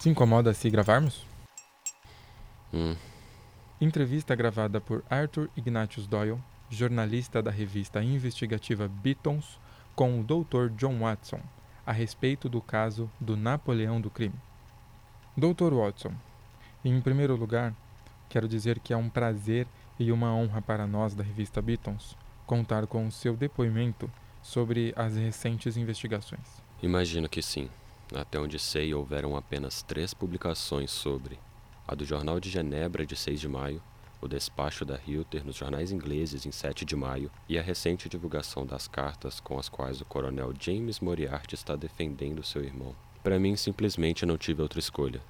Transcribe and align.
Se 0.00 0.08
incomoda 0.08 0.54
se 0.54 0.70
gravarmos? 0.70 1.26
Hum. 2.72 2.96
Entrevista 3.78 4.34
gravada 4.34 4.80
por 4.80 5.04
Arthur 5.10 5.50
Ignatius 5.54 6.06
Doyle, 6.06 6.38
jornalista 6.70 7.42
da 7.42 7.50
revista 7.50 8.02
investigativa 8.02 8.88
Beatons, 8.88 9.60
com 9.94 10.18
o 10.18 10.24
Dr. 10.24 10.70
John 10.74 11.00
Watson, 11.00 11.40
a 11.84 11.92
respeito 11.92 12.48
do 12.48 12.62
caso 12.62 13.10
do 13.20 13.36
Napoleão 13.36 14.00
do 14.00 14.08
crime. 14.08 14.40
Dr. 15.36 15.74
Watson, 15.74 16.14
em 16.82 16.98
primeiro 17.02 17.36
lugar, 17.36 17.74
quero 18.30 18.48
dizer 18.48 18.78
que 18.78 18.94
é 18.94 18.96
um 18.96 19.10
prazer 19.10 19.66
e 19.98 20.10
uma 20.10 20.34
honra 20.34 20.62
para 20.62 20.86
nós 20.86 21.14
da 21.14 21.22
revista 21.22 21.60
Beatons 21.60 22.16
contar 22.46 22.86
com 22.86 23.06
o 23.06 23.12
seu 23.12 23.36
depoimento 23.36 24.10
sobre 24.42 24.94
as 24.96 25.14
recentes 25.14 25.76
investigações. 25.76 26.62
Imagino 26.82 27.28
que 27.28 27.42
sim. 27.42 27.68
Até 28.14 28.38
onde 28.38 28.58
sei, 28.58 28.92
houveram 28.92 29.36
apenas 29.36 29.82
três 29.82 30.12
publicações 30.12 30.90
sobre 30.90 31.38
a 31.86 31.94
do 31.94 32.04
Jornal 32.04 32.38
de 32.38 32.50
Genebra 32.50 33.04
de 33.04 33.16
6 33.16 33.40
de 33.40 33.48
maio, 33.48 33.82
o 34.20 34.28
despacho 34.28 34.84
da 34.84 34.98
Hilter 35.06 35.44
nos 35.44 35.56
jornais 35.56 35.90
ingleses 35.90 36.46
em 36.46 36.52
7 36.52 36.84
de 36.84 36.94
maio 36.94 37.30
e 37.48 37.58
a 37.58 37.62
recente 37.62 38.08
divulgação 38.08 38.66
das 38.66 38.86
cartas 38.86 39.40
com 39.40 39.58
as 39.58 39.68
quais 39.68 40.00
o 40.00 40.04
coronel 40.04 40.52
James 40.58 41.00
Moriarty 41.00 41.54
está 41.54 41.74
defendendo 41.74 42.44
seu 42.44 42.62
irmão. 42.62 42.94
Para 43.22 43.38
mim, 43.38 43.56
simplesmente 43.56 44.24
não 44.24 44.38
tive 44.38 44.62
outra 44.62 44.78
escolha. 44.78 45.20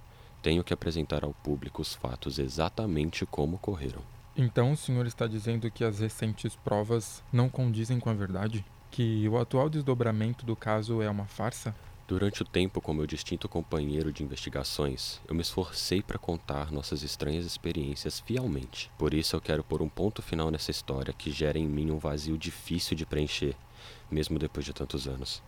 Tenho 0.42 0.64
que 0.64 0.74
apresentar 0.74 1.24
ao 1.24 1.32
público 1.32 1.82
os 1.82 1.94
fatos 1.94 2.38
exatamente 2.38 3.24
como 3.26 3.56
ocorreram. 3.56 4.02
Então 4.36 4.72
o 4.72 4.76
senhor 4.76 5.06
está 5.06 5.26
dizendo 5.26 5.70
que 5.70 5.84
as 5.84 5.98
recentes 6.00 6.56
provas 6.56 7.22
não 7.32 7.48
condizem 7.48 7.98
com 8.00 8.10
a 8.10 8.14
verdade? 8.14 8.64
Que 8.90 9.28
o 9.28 9.38
atual 9.38 9.68
desdobramento 9.68 10.44
do 10.44 10.56
caso 10.56 11.00
é 11.00 11.08
uma 11.08 11.26
farsa? 11.26 11.74
Durante 12.10 12.42
o 12.42 12.44
tempo 12.44 12.80
como 12.80 12.98
meu 12.98 13.06
distinto 13.06 13.48
companheiro 13.48 14.12
de 14.12 14.24
investigações, 14.24 15.20
eu 15.28 15.32
me 15.32 15.42
esforcei 15.42 16.02
para 16.02 16.18
contar 16.18 16.72
nossas 16.72 17.04
estranhas 17.04 17.46
experiências 17.46 18.18
fielmente. 18.18 18.90
Por 18.98 19.14
isso 19.14 19.36
eu 19.36 19.40
quero 19.40 19.62
pôr 19.62 19.80
um 19.80 19.88
ponto 19.88 20.20
final 20.20 20.50
nessa 20.50 20.72
história 20.72 21.14
que 21.16 21.30
gera 21.30 21.56
em 21.56 21.68
mim 21.68 21.92
um 21.92 21.98
vazio 21.98 22.36
difícil 22.36 22.96
de 22.96 23.06
preencher, 23.06 23.54
mesmo 24.10 24.40
depois 24.40 24.66
de 24.66 24.72
tantos 24.72 25.06
anos. 25.06 25.40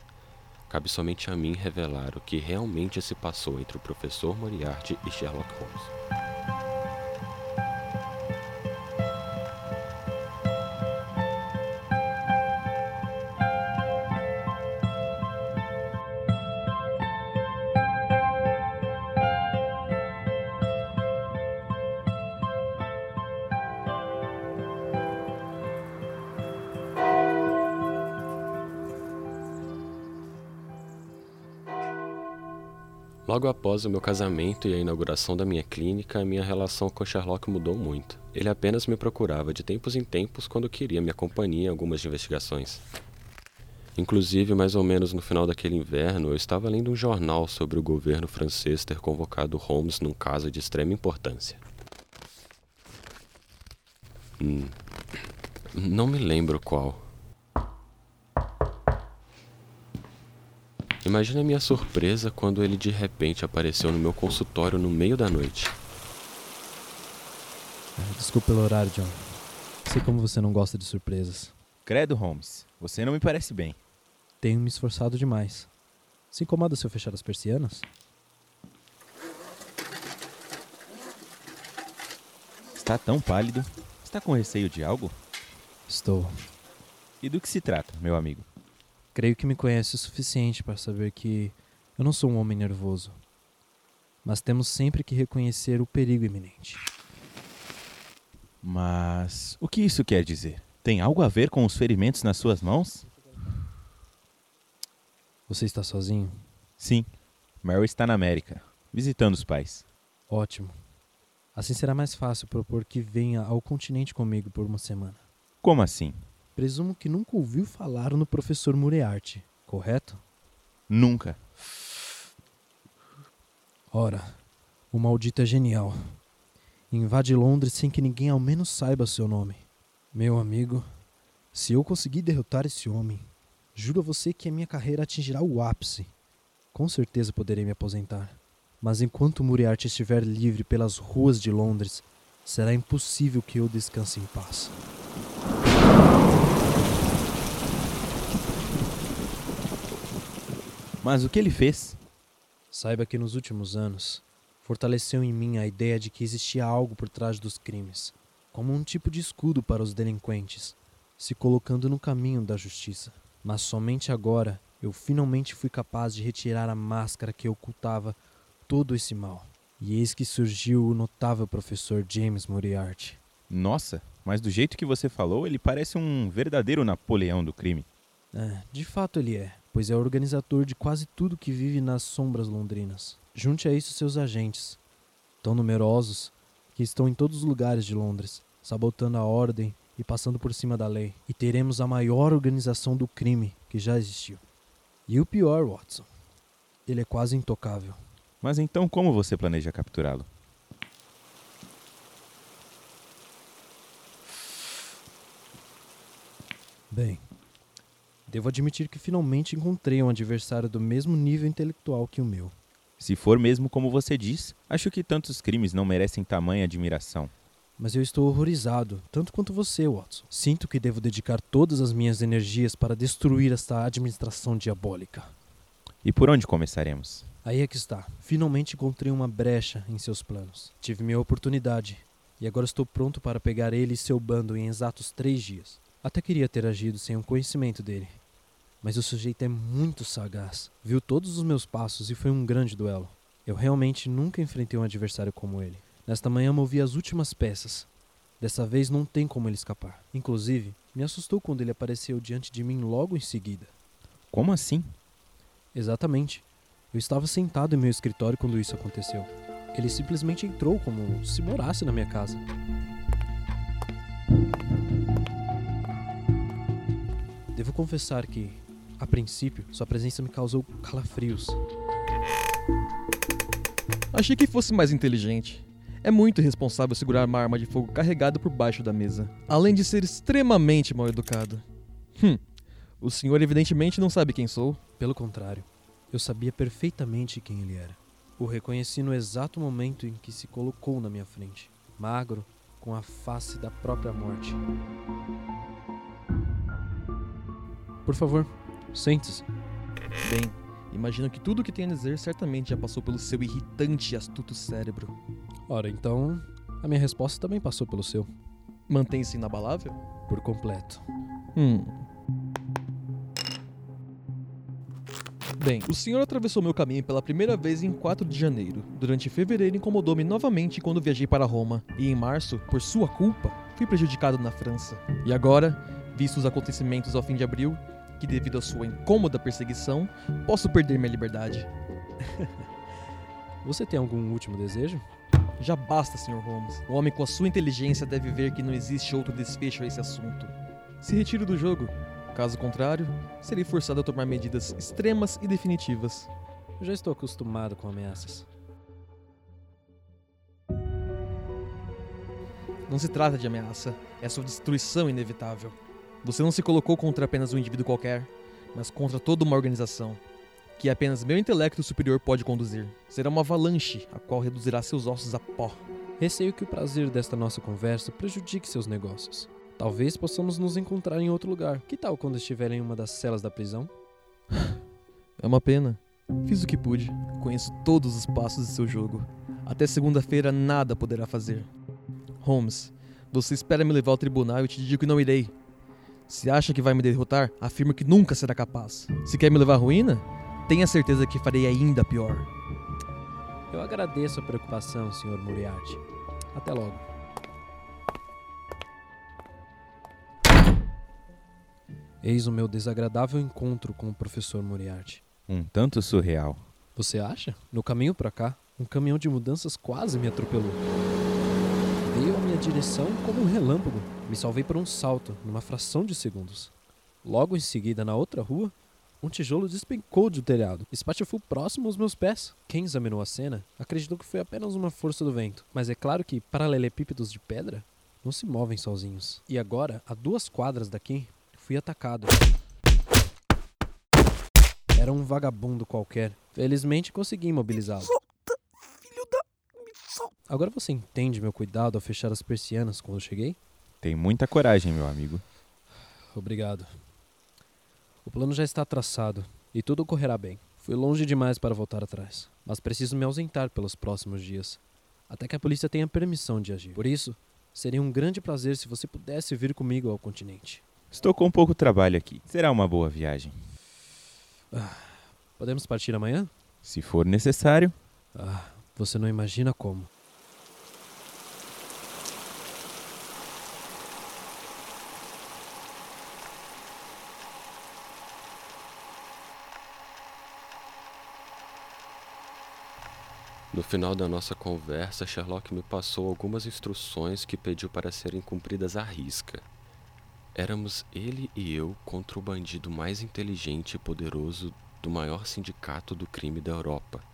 Cabe 0.69 0.89
somente 0.89 1.33
a 1.33 1.37
mim 1.37 1.53
revelar 1.53 2.17
o 2.17 2.21
que 2.21 2.37
realmente 2.37 3.03
se 3.03 3.17
passou 3.17 3.59
entre 3.59 3.77
o 3.77 3.81
professor 3.81 4.39
Moriarty 4.39 4.97
e 5.05 5.11
Sherlock 5.11 5.53
Holmes. 5.55 6.62
Logo 33.33 33.49
após 33.49 33.87
o 33.87 33.89
meu 33.89 33.99
casamento 33.99 34.69
e 34.69 34.75
a 34.75 34.77
inauguração 34.77 35.35
da 35.35 35.47
minha 35.47 35.63
clínica, 35.63 36.21
a 36.21 36.25
minha 36.25 36.45
relação 36.45 36.91
com 36.91 37.03
Sherlock 37.03 37.49
mudou 37.49 37.75
muito. 37.75 38.21
Ele 38.35 38.47
apenas 38.47 38.87
me 38.87 38.95
procurava 38.95 39.55
de 39.55 39.63
tempos 39.63 39.97
em 39.97 40.05
tempos 40.05 40.47
quando 40.47 40.69
queria 40.69 41.01
minha 41.01 41.15
companhia 41.15 41.65
em 41.65 41.69
algumas 41.69 42.05
investigações. 42.05 42.79
Inclusive, 43.97 44.55
mais 44.55 44.75
ou 44.75 44.85
menos 44.85 45.15
no 45.15 45.23
final 45.23 45.47
daquele 45.47 45.77
inverno, 45.77 46.29
eu 46.29 46.37
estava 46.37 46.69
lendo 46.69 46.91
um 46.91 46.95
jornal 46.95 47.49
sobre 47.49 47.79
o 47.79 47.83
governo 47.83 48.29
francês 48.29 48.85
ter 48.85 48.99
convocado 48.99 49.57
Holmes 49.57 49.99
num 49.99 50.13
caso 50.13 50.51
de 50.51 50.59
extrema 50.59 50.93
importância. 50.93 51.57
Hum, 54.43 54.67
não 55.75 56.07
me 56.07 56.19
lembro 56.19 56.61
qual. 56.61 57.02
Imagina 61.13 61.43
a 61.43 61.45
minha 61.45 61.61
surpresa 61.61 62.31
quando 62.31 62.65
ele 62.65 62.75
de 62.75 62.89
repente 62.89 63.45
apareceu 63.45 63.93
no 63.93 63.99
meu 63.99 64.15
consultório 64.15 64.79
no 64.79 64.89
meio 64.89 65.15
da 65.15 65.29
noite. 65.29 65.69
Ah, 67.99 68.15
desculpa 68.17 68.47
pelo 68.47 68.63
horário, 68.63 68.91
John. 68.93 69.07
Sei 69.93 70.01
como 70.01 70.23
você 70.23 70.41
não 70.41 70.55
gosta 70.55 70.79
de 70.79 70.87
surpresas. 70.87 71.53
Credo, 71.85 72.15
Holmes. 72.15 72.65
Você 72.81 73.05
não 73.05 73.13
me 73.13 73.21
parece 73.21 73.53
bem. 73.53 73.75
Tenho 74.41 74.59
me 74.59 74.69
esforçado 74.69 75.19
demais. 75.19 75.69
Se 76.31 76.45
incomoda 76.45 76.77
se 76.77 76.87
eu 76.87 76.91
fechar 76.91 77.13
as 77.13 77.21
persianas? 77.21 77.83
Está 82.75 82.97
tão 82.97 83.21
pálido. 83.21 83.63
Está 84.03 84.19
com 84.19 84.33
receio 84.33 84.71
de 84.71 84.83
algo? 84.83 85.11
Estou. 85.87 86.27
E 87.23 87.29
do 87.29 87.39
que 87.39 87.51
se 87.51 87.61
trata, 87.61 87.93
meu 88.01 88.17
amigo? 88.17 88.43
Creio 89.15 89.37
que 89.37 89.47
me 89.47 89.55
conhece 89.55 89.95
o 89.95 89.99
suficiente 89.99 90.63
para 90.63 90.77
saber 90.77 91.11
que 91.11 91.53
eu 91.99 92.05
não 92.05 92.13
sou 92.13 92.31
um 92.31 92.39
homem 92.39 92.57
nervoso. 92.57 93.13
Mas 94.25 94.41
temos 94.41 94.69
sempre 94.69 95.05
que 95.05 95.15
reconhecer 95.15 95.81
o 95.81 95.87
perigo 95.87 96.25
iminente. 96.25 96.79
Mas 98.63 99.57
o 99.61 99.69
que 99.69 99.83
isso 99.83 100.05
quer 100.05 100.25
dizer? 100.25 100.63
Tem 100.83 101.01
algo 101.01 101.23
a 101.23 101.29
ver 101.29 101.51
com 101.51 101.65
os 101.65 101.77
ferimentos 101.77 102.23
nas 102.23 102.37
suas 102.37 102.63
mãos? 102.63 103.07
Você 105.49 105.67
está 105.67 105.83
sozinho? 105.83 106.33
Sim. 106.77 107.05
Mary 107.63 107.85
está 107.85 108.07
na 108.07 108.15
América, 108.15 108.63
visitando 108.93 109.35
os 109.35 109.45
pais. 109.45 109.85
Ótimo. 110.29 110.71
Assim 111.55 111.75
será 111.75 111.95
mais 111.95 112.15
fácil 112.15 112.49
propor 112.49 112.85
que 112.85 113.01
venha 113.01 113.43
ao 113.43 113.61
continente 113.61 114.15
comigo 114.15 114.51
por 114.51 114.65
uma 114.65 114.79
semana. 114.79 115.17
Como 115.61 115.83
assim? 115.83 116.15
Presumo 116.55 116.95
que 116.95 117.09
nunca 117.09 117.35
ouviu 117.35 117.65
falar 117.65 118.13
no 118.15 118.27
professor 118.27 118.77
Moriarty, 118.77 119.43
correto? 119.67 120.19
Nunca. 120.87 121.37
Ora, 123.91 124.23
o 124.93 124.99
maldito 124.99 125.41
é 125.41 125.47
genial. 125.47 125.95
Invade 126.93 127.35
Londres 127.35 127.73
sem 127.73 127.89
que 127.89 128.03
ninguém 128.03 128.29
ao 128.29 128.39
menos 128.39 128.69
saiba 128.69 129.07
seu 129.07 129.27
nome. 129.27 129.57
Meu 130.13 130.39
amigo, 130.39 130.85
se 131.51 131.73
eu 131.73 131.83
conseguir 131.83 132.21
derrotar 132.21 132.67
esse 132.67 132.87
homem, 132.87 133.19
juro 133.75 134.01
a 134.01 134.05
você 134.05 134.35
que 134.35 134.51
a 134.51 134.53
minha 134.53 134.67
carreira 134.67 135.05
atingirá 135.05 135.43
o 135.43 135.63
ápice. 135.63 136.07
Com 136.71 136.87
certeza 136.87 137.33
poderei 137.33 137.65
me 137.65 137.71
aposentar. 137.71 138.31
Mas 138.81 139.01
enquanto 139.01 139.43
Moriarty 139.43 139.87
estiver 139.87 140.23
livre 140.23 140.65
pelas 140.65 140.99
ruas 140.99 141.41
de 141.41 141.51
Londres, 141.51 142.03
será 142.45 142.75
impossível 142.75 143.41
que 143.41 143.59
eu 143.59 143.69
descanse 143.69 144.21
em 144.21 144.27
paz. 144.27 144.71
Mas 151.05 151.25
o 151.25 151.29
que 151.29 151.39
ele 151.39 151.51
fez? 151.51 151.97
Saiba 152.71 153.05
que 153.05 153.19
nos 153.19 153.35
últimos 153.35 153.77
anos 153.77 154.23
fortaleceu 154.63 155.25
em 155.25 155.33
mim 155.33 155.59
a 155.59 155.67
ideia 155.67 155.99
de 155.99 156.09
que 156.09 156.23
existia 156.23 156.65
algo 156.65 156.95
por 156.95 157.09
trás 157.09 157.41
dos 157.41 157.59
crimes, 157.59 158.15
como 158.53 158.73
um 158.73 158.85
tipo 158.85 159.11
de 159.11 159.19
escudo 159.19 159.65
para 159.65 159.83
os 159.83 159.93
delinquentes, 159.93 160.77
se 161.19 161.35
colocando 161.35 161.91
no 161.91 161.99
caminho 161.99 162.41
da 162.43 162.57
justiça. 162.57 163.13
Mas 163.43 163.63
somente 163.63 164.13
agora 164.13 164.61
eu 164.81 164.93
finalmente 164.93 165.57
fui 165.57 165.69
capaz 165.69 166.15
de 166.15 166.23
retirar 166.23 166.69
a 166.69 166.75
máscara 166.75 167.33
que 167.33 167.49
ocultava 167.49 168.15
todo 168.69 168.95
esse 168.95 169.13
mal. 169.13 169.45
E 169.81 169.99
eis 169.99 170.15
que 170.15 170.25
surgiu 170.25 170.87
o 170.87 170.95
notável 170.95 171.49
professor 171.49 172.07
James 172.09 172.47
Moriarty. 172.47 173.19
Nossa, 173.51 174.01
mas 174.25 174.41
do 174.41 174.49
jeito 174.49 174.77
que 174.77 174.87
você 174.87 175.09
falou, 175.09 175.49
ele 175.49 175.59
parece 175.59 175.99
um 175.99 176.31
verdadeiro 176.31 176.85
Napoleão 176.85 177.45
do 177.45 177.53
crime. 177.53 177.85
É, 178.33 178.63
de 178.71 178.85
fato 178.85 179.19
ele 179.19 179.37
é 179.37 179.53
pois 179.73 179.91
é 179.91 179.97
organizador 179.97 180.65
de 180.65 180.75
quase 180.75 181.07
tudo 181.07 181.37
que 181.37 181.51
vive 181.51 181.81
nas 181.81 182.03
sombras 182.03 182.47
londrinas. 182.47 183.19
Junte 183.35 183.67
a 183.67 183.73
isso 183.73 183.95
seus 183.95 184.17
agentes, 184.17 184.79
tão 185.43 185.55
numerosos 185.55 186.33
que 186.75 186.83
estão 186.83 187.09
em 187.09 187.15
todos 187.15 187.39
os 187.39 187.45
lugares 187.45 187.85
de 187.85 187.95
Londres, 187.95 188.43
sabotando 188.63 189.17
a 189.17 189.25
ordem 189.25 189.75
e 189.99 190.05
passando 190.05 190.39
por 190.39 190.53
cima 190.53 190.77
da 190.77 190.87
lei, 190.87 191.15
e 191.29 191.35
teremos 191.35 191.81
a 191.81 191.87
maior 191.87 192.33
organização 192.33 192.97
do 192.97 193.09
crime 193.09 193.55
que 193.69 193.79
já 193.79 193.97
existiu. 193.97 194.39
E 195.09 195.21
o 195.21 195.27
pior, 195.27 195.67
Watson, 195.67 196.05
ele 196.87 197.01
é 197.01 197.05
quase 197.05 197.37
intocável. 197.37 197.95
Mas 198.41 198.59
então 198.59 198.89
como 198.89 199.13
você 199.13 199.37
planeja 199.37 199.73
capturá-lo? 199.73 200.25
Bem, 206.91 207.19
Devo 208.33 208.49
admitir 208.49 208.89
que 208.89 208.99
finalmente 208.99 209.55
encontrei 209.55 210.03
um 210.03 210.09
adversário 210.09 210.67
do 210.67 210.81
mesmo 210.81 211.15
nível 211.15 211.47
intelectual 211.47 212.09
que 212.09 212.19
o 212.19 212.25
meu. 212.25 212.51
Se 212.99 213.15
for 213.15 213.39
mesmo 213.39 213.69
como 213.69 213.91
você 213.91 214.17
diz, 214.17 214.55
acho 214.71 214.91
que 214.91 215.05
tantos 215.05 215.43
crimes 215.43 215.75
não 215.75 215.85
merecem 215.85 216.25
tamanha 216.25 216.65
admiração. 216.65 217.29
Mas 217.79 217.95
eu 217.95 218.01
estou 218.01 218.27
horrorizado, 218.27 219.03
tanto 219.13 219.35
quanto 219.35 219.53
você, 219.53 219.87
Watson. 219.87 220.25
Sinto 220.31 220.67
que 220.67 220.81
devo 220.81 220.99
dedicar 220.99 221.43
todas 221.43 221.83
as 221.83 221.93
minhas 221.93 222.23
energias 222.23 222.75
para 222.75 222.97
destruir 222.97 223.53
esta 223.53 223.85
administração 223.85 224.57
diabólica. 224.57 225.23
E 226.03 226.11
por 226.11 226.31
onde 226.31 226.47
começaremos? 226.47 227.27
Aí 227.45 227.61
é 227.61 227.67
que 227.67 227.77
está. 227.77 228.07
Finalmente 228.19 228.77
encontrei 228.77 229.13
uma 229.13 229.29
brecha 229.29 229.85
em 229.91 229.99
seus 229.99 230.23
planos. 230.23 230.73
Tive 230.81 231.05
minha 231.05 231.21
oportunidade. 231.21 231.99
E 232.41 232.47
agora 232.47 232.65
estou 232.65 232.87
pronto 232.87 233.21
para 233.21 233.39
pegar 233.39 233.75
ele 233.75 233.93
e 233.93 233.97
seu 233.97 234.19
bando 234.19 234.57
em 234.57 234.69
exatos 234.69 235.13
três 235.13 235.43
dias. 235.43 235.79
Até 236.03 236.23
queria 236.23 236.49
ter 236.49 236.65
agido 236.65 236.99
sem 236.99 237.15
o 237.15 237.23
conhecimento 237.23 237.83
dele. 237.83 238.09
Mas 238.83 238.97
o 238.97 239.03
sujeito 239.03 239.43
é 239.43 239.49
muito 239.49 240.05
sagaz. 240.05 240.71
Viu 240.83 241.01
todos 241.01 241.39
os 241.39 241.45
meus 241.45 241.65
passos 241.65 242.11
e 242.11 242.15
foi 242.15 242.31
um 242.31 242.45
grande 242.45 242.75
duelo. 242.75 243.09
Eu 243.47 243.55
realmente 243.55 244.09
nunca 244.09 244.43
enfrentei 244.43 244.79
um 244.79 244.83
adversário 244.83 245.33
como 245.33 245.63
ele. 245.63 245.79
Nesta 246.07 246.29
manhã 246.29 246.53
movi 246.53 246.81
as 246.81 246.95
últimas 246.95 247.33
peças. 247.33 247.87
Dessa 248.41 248.67
vez 248.67 248.91
não 248.91 249.05
tem 249.05 249.29
como 249.29 249.49
ele 249.49 249.55
escapar. 249.55 250.03
Inclusive, 250.13 250.75
me 250.95 251.05
assustou 251.05 251.41
quando 251.41 251.61
ele 251.61 251.71
apareceu 251.71 252.19
diante 252.19 252.51
de 252.51 252.65
mim 252.65 252.81
logo 252.81 253.17
em 253.17 253.21
seguida. 253.21 253.67
Como 254.33 254.53
assim? 254.53 254.83
Exatamente. 255.75 256.43
Eu 256.93 256.99
estava 256.99 257.27
sentado 257.27 257.75
em 257.75 257.79
meu 257.79 257.89
escritório 257.91 258.37
quando 258.37 258.59
isso 258.59 258.75
aconteceu. 258.75 259.25
Ele 259.77 259.89
simplesmente 259.89 260.45
entrou 260.45 260.79
como 260.81 261.25
se 261.25 261.41
morasse 261.41 261.85
na 261.85 261.93
minha 261.93 262.07
casa. 262.07 262.37
Devo 267.57 267.73
confessar 267.73 268.27
que, 268.27 268.51
a 269.03 269.07
princípio, 269.07 269.65
sua 269.73 269.85
presença 269.85 270.23
me 270.23 270.29
causou 270.29 270.63
calafrios. 270.81 271.49
Achei 274.13 274.37
que 274.37 274.47
fosse 274.47 274.73
mais 274.73 274.93
inteligente. 274.93 275.67
É 276.05 276.11
muito 276.11 276.41
irresponsável 276.41 276.95
segurar 276.95 277.27
uma 277.27 277.41
arma 277.41 277.59
de 277.59 277.67
fogo 277.67 277.91
carregada 277.91 278.39
por 278.39 278.49
baixo 278.49 278.81
da 278.81 278.93
mesa, 278.93 279.29
além 279.49 279.75
de 279.75 279.83
ser 279.83 280.05
extremamente 280.05 280.95
mal 280.95 281.09
educado. 281.09 281.61
Hum, 282.23 282.39
o 283.01 283.11
senhor 283.11 283.43
evidentemente 283.43 284.01
não 284.01 284.09
sabe 284.09 284.33
quem 284.33 284.47
sou. 284.47 284.77
Pelo 285.01 285.17
contrário, 285.17 285.65
eu 286.13 286.19
sabia 286.21 286.53
perfeitamente 286.53 287.41
quem 287.41 287.61
ele 287.61 287.75
era. 287.75 287.97
O 288.39 288.47
reconheci 288.47 289.03
no 289.03 289.13
exato 289.13 289.59
momento 289.59 290.07
em 290.07 290.13
que 290.15 290.31
se 290.31 290.47
colocou 290.47 291.01
na 291.01 291.11
minha 291.11 291.25
frente, 291.25 291.69
magro, 291.99 292.47
com 292.81 292.95
a 292.95 293.03
face 293.03 293.59
da 293.59 293.71
própria 293.71 294.13
morte. 294.13 294.55
Por 298.05 298.15
favor, 298.15 298.47
sente-se. 298.93 299.45
Bem, 300.31 300.51
imagino 300.93 301.31
que 301.31 301.41
tudo 301.41 301.61
o 301.61 301.65
que 301.65 301.73
tem 301.73 301.87
a 301.87 301.89
dizer 301.89 302.19
certamente 302.19 302.71
já 302.71 302.77
passou 302.77 303.03
pelo 303.03 303.19
seu 303.19 303.43
irritante 303.43 304.15
e 304.15 304.17
astuto 304.17 304.55
cérebro. 304.55 305.17
Ora, 305.69 305.89
então, 305.89 306.41
a 306.83 306.89
minha 306.89 307.01
resposta 307.01 307.41
também 307.41 307.61
passou 307.61 307.87
pelo 307.87 308.03
seu. 308.03 308.27
Mantém-se 308.89 309.37
inabalável? 309.37 309.93
Por 310.29 310.41
completo. 310.41 311.01
Hum. 311.57 311.85
Bem, 315.65 315.81
o 315.89 315.95
senhor 315.95 316.21
atravessou 316.21 316.61
meu 316.61 316.75
caminho 316.75 317.05
pela 317.05 317.23
primeira 317.23 317.57
vez 317.57 317.85
em 317.85 317.93
4 317.93 318.27
de 318.27 318.37
janeiro. 318.37 318.83
Durante 318.99 319.31
fevereiro 319.31 319.77
incomodou-me 319.77 320.25
novamente 320.25 320.81
quando 320.81 321.01
viajei 321.01 321.27
para 321.27 321.45
Roma. 321.45 321.85
E 321.97 322.09
em 322.09 322.17
março, 322.17 322.59
por 322.69 322.83
sua 322.83 323.07
culpa, 323.07 323.49
fui 323.77 323.87
prejudicado 323.87 324.39
na 324.39 324.51
França. 324.51 324.99
E 325.25 325.33
agora, 325.33 325.79
vistos 326.17 326.39
os 326.39 326.47
acontecimentos 326.47 327.15
ao 327.15 327.23
fim 327.23 327.37
de 327.37 327.45
abril, 327.45 327.77
que 328.23 328.27
devido 328.29 328.57
à 328.57 328.63
sua 328.63 328.87
incômoda 328.87 329.37
perseguição, 329.37 330.09
posso 330.47 330.71
perder 330.71 330.97
minha 330.97 331.11
liberdade. 331.11 331.67
Você 333.67 333.85
tem 333.85 333.99
algum 333.99 334.31
último 334.31 334.57
desejo? 334.57 335.01
Já 335.61 335.75
basta, 335.75 336.17
Sr. 336.17 336.39
Holmes. 336.39 336.81
O 336.89 336.93
homem 336.93 337.13
com 337.13 337.25
a 337.25 337.27
sua 337.27 337.49
inteligência 337.49 338.07
deve 338.07 338.31
ver 338.31 338.53
que 338.53 338.63
não 338.63 338.73
existe 338.73 339.17
outro 339.17 339.33
desfecho 339.33 339.83
a 339.83 339.89
esse 339.89 339.99
assunto. 339.99 340.47
Se 341.01 341.17
retire 341.17 341.45
do 341.45 341.59
jogo. 341.59 341.89
Caso 342.37 342.57
contrário, 342.57 343.09
serei 343.41 343.65
forçado 343.65 343.99
a 343.99 344.05
tomar 344.05 344.25
medidas 344.25 344.73
extremas 344.79 345.37
e 345.43 345.49
definitivas. 345.49 346.29
Eu 346.79 346.87
já 346.87 346.93
estou 346.93 347.13
acostumado 347.13 347.75
com 347.75 347.89
ameaças. 347.89 348.47
Não 352.89 353.01
se 353.01 353.09
trata 353.09 353.37
de 353.37 353.49
ameaça, 353.49 353.93
é 354.21 354.29
sua 354.29 354.45
destruição 354.45 355.11
inevitável. 355.11 355.73
Você 356.25 356.43
não 356.43 356.53
se 356.53 356.63
colocou 356.63 356.97
contra 356.97 357.25
apenas 357.25 357.53
um 357.53 357.59
indivíduo 357.59 357.85
qualquer, 357.85 358.27
mas 358.77 358.91
contra 358.91 359.19
toda 359.19 359.45
uma 359.45 359.57
organização, 359.57 360.17
que 360.79 360.89
apenas 360.89 361.25
meu 361.25 361.37
intelecto 361.37 361.83
superior 361.83 362.21
pode 362.21 362.45
conduzir. 362.45 362.87
Será 363.09 363.29
uma 363.29 363.41
avalanche, 363.41 364.07
a 364.13 364.19
qual 364.19 364.41
reduzirá 364.41 364.81
seus 364.83 365.07
ossos 365.07 365.35
a 365.35 365.41
pó. 365.41 365.73
Receio 366.21 366.53
que 366.53 366.63
o 366.63 366.67
prazer 366.67 367.11
desta 367.11 367.35
nossa 367.35 367.61
conversa 367.61 368.13
prejudique 368.13 368.69
seus 368.69 368.87
negócios. 368.87 369.49
Talvez 369.77 370.17
possamos 370.17 370.59
nos 370.59 370.77
encontrar 370.77 371.21
em 371.21 371.29
outro 371.29 371.51
lugar. 371.51 371.81
Que 371.89 371.97
tal 371.97 372.17
quando 372.17 372.37
estiver 372.37 372.71
em 372.71 372.81
uma 372.81 372.95
das 372.95 373.11
celas 373.11 373.43
da 373.43 373.51
prisão? 373.51 373.89
É 375.43 375.47
uma 375.47 375.61
pena. 375.61 375.99
Fiz 376.47 376.63
o 376.63 376.67
que 376.69 376.77
pude. 376.77 377.11
Conheço 377.43 377.73
todos 377.85 378.17
os 378.17 378.27
passos 378.27 378.69
de 378.69 378.73
seu 378.73 378.87
jogo. 378.87 379.27
Até 379.67 379.89
segunda-feira 379.89 380.53
nada 380.53 380.95
poderá 380.95 381.27
fazer. 381.27 381.65
Holmes, 382.41 382.93
você 383.33 383.55
espera 383.55 383.85
me 383.85 383.93
levar 383.93 384.13
ao 384.13 384.19
tribunal 384.19 384.59
e 384.59 384.63
eu 384.63 384.69
te 384.69 384.81
digo 384.85 385.01
que 385.01 385.07
não 385.07 385.21
irei. 385.21 385.49
Se 386.33 386.49
acha 386.49 386.73
que 386.73 386.81
vai 386.81 386.95
me 386.95 387.03
derrotar, 387.03 387.53
afirmo 387.61 387.93
que 387.93 388.05
nunca 388.05 388.35
será 388.35 388.55
capaz. 388.55 389.07
Se 389.27 389.37
quer 389.37 389.51
me 389.51 389.59
levar 389.59 389.75
à 389.75 389.77
ruína, 389.77 390.19
tenha 390.67 390.87
certeza 390.87 391.27
que 391.27 391.39
farei 391.39 391.67
ainda 391.67 392.03
pior. 392.03 392.35
Eu 393.71 393.83
agradeço 393.83 394.41
a 394.41 394.43
preocupação, 394.43 395.13
Sr. 395.13 395.37
Moriarty. 395.37 395.99
Até 396.57 396.73
logo. 396.73 396.99
Eis 402.25 402.47
o 402.47 402.53
meu 402.53 402.67
desagradável 402.67 403.39
encontro 403.39 403.93
com 403.93 404.09
o 404.09 404.15
professor 404.15 404.63
Moriarty. 404.63 405.23
Um 405.47 405.63
tanto 405.63 406.01
surreal. 406.01 406.57
Você 406.97 407.19
acha? 407.19 407.55
No 407.71 407.83
caminho 407.83 408.15
para 408.15 408.31
cá, 408.31 408.57
um 408.81 408.87
caminhão 408.87 409.19
de 409.19 409.29
mudanças 409.29 409.77
quase 409.77 410.19
me 410.19 410.29
atropelou. 410.29 410.73
Veio 412.23 412.37
à 412.37 412.39
minha 412.39 412.57
direção 412.57 413.07
como 413.27 413.41
um 413.41 413.53
relâmpago. 413.53 414.01
Me 414.31 414.37
salvei 414.37 414.63
por 414.63 414.77
um 414.77 414.87
salto, 414.87 415.37
numa 415.45 415.61
fração 415.61 416.05
de 416.05 416.15
segundos. 416.15 416.71
Logo 417.25 417.57
em 417.57 417.61
seguida, 417.61 418.05
na 418.05 418.15
outra 418.15 418.41
rua, 418.43 418.71
um 419.21 419.29
tijolo 419.29 419.69
despencou 419.69 420.31
do 420.31 420.41
telhado, 420.41 420.87
espatifou 420.93 421.41
próximo 421.41 421.89
aos 421.89 421.97
meus 421.97 422.15
pés. 422.15 422.55
Quem 422.69 422.85
examinou 422.85 423.21
a 423.21 423.27
cena 423.27 423.65
acreditou 423.77 424.17
que 424.17 424.25
foi 424.25 424.39
apenas 424.39 424.77
uma 424.77 424.89
força 424.89 425.25
do 425.25 425.33
vento, 425.33 425.67
mas 425.75 425.91
é 425.91 425.97
claro 425.97 426.25
que 426.25 426.41
paralelepípedos 426.41 427.33
de 427.33 427.41
pedra 427.41 427.85
não 428.25 428.31
se 428.31 428.47
movem 428.47 428.79
sozinhos. 428.79 429.43
E 429.49 429.59
agora, 429.59 430.01
a 430.07 430.15
duas 430.15 430.49
quadras 430.49 430.89
daqui, 430.89 431.27
fui 431.57 431.77
atacado. 431.77 432.29
Era 434.97 435.13
um 435.13 435.25
vagabundo 435.25 435.85
qualquer. 435.85 436.31
Felizmente 436.53 437.13
consegui 437.13 437.49
imobilizá-lo. 437.49 438.22
Agora 440.53 440.69
você 440.69 440.93
entende 440.93 441.41
meu 441.41 441.51
cuidado 441.51 441.97
ao 441.97 442.01
fechar 442.03 442.31
as 442.31 442.43
persianas 442.43 443.01
quando 443.01 443.19
cheguei? 443.19 443.57
Tem 444.03 444.15
muita 444.15 444.47
coragem, 444.47 444.93
meu 444.93 445.07
amigo. 445.07 445.41
Obrigado. 446.37 446.87
O 448.23 448.31
plano 448.31 448.53
já 448.53 448.63
está 448.63 448.85
traçado 448.85 449.47
e 449.73 449.83
tudo 449.83 450.05
correrá 450.05 450.37
bem. 450.37 450.61
Fui 450.77 450.95
longe 450.95 451.25
demais 451.25 451.59
para 451.59 451.75
voltar 451.75 452.05
atrás, 452.05 452.51
mas 452.67 452.81
preciso 452.81 453.17
me 453.17 453.25
ausentar 453.25 453.71
pelos 453.71 453.95
próximos 453.95 454.43
dias, 454.43 454.79
até 455.27 455.49
que 455.49 455.57
a 455.57 455.59
polícia 455.59 455.89
tenha 455.89 456.07
permissão 456.07 456.61
de 456.61 456.75
agir. 456.75 456.93
Por 456.93 457.07
isso, 457.07 457.35
seria 457.73 458.03
um 458.03 458.13
grande 458.13 458.39
prazer 458.39 458.77
se 458.77 458.89
você 458.89 459.07
pudesse 459.07 459.57
vir 459.57 459.73
comigo 459.73 460.11
ao 460.11 460.19
continente. 460.19 460.85
Estou 461.11 461.33
com 461.33 461.51
pouco 461.51 461.75
trabalho 461.75 462.19
aqui. 462.19 462.43
Será 462.45 462.71
uma 462.71 462.87
boa 462.87 463.09
viagem. 463.09 463.51
Podemos 465.57 465.87
partir 465.87 466.15
amanhã? 466.15 466.47
Se 466.83 467.01
for 467.01 467.25
necessário. 467.25 467.91
Ah, 468.35 468.67
você 468.95 469.19
não 469.19 469.27
imagina 469.27 469.73
como. 469.73 470.12
No 483.73 483.83
final 483.83 484.15
da 484.15 484.29
nossa 484.29 484.55
conversa, 484.55 485.27
Sherlock 485.27 485.73
me 485.73 485.83
passou 485.83 486.29
algumas 486.29 486.67
instruções 486.67 487.47
que 487.47 487.57
pediu 487.57 487.89
para 487.89 488.13
serem 488.13 488.43
cumpridas 488.43 488.99
à 488.99 489.03
risca. 489.03 489.63
Éramos 490.55 491.07
ele 491.11 491.51
e 491.57 491.75
eu 491.75 491.97
contra 492.05 492.39
o 492.39 492.43
bandido 492.43 492.91
mais 492.91 493.23
inteligente 493.23 493.95
e 493.95 493.99
poderoso 493.99 494.75
do 495.01 495.09
maior 495.09 495.47
sindicato 495.47 496.15
do 496.15 496.27
crime 496.27 496.61
da 496.61 496.73
Europa. 496.73 497.25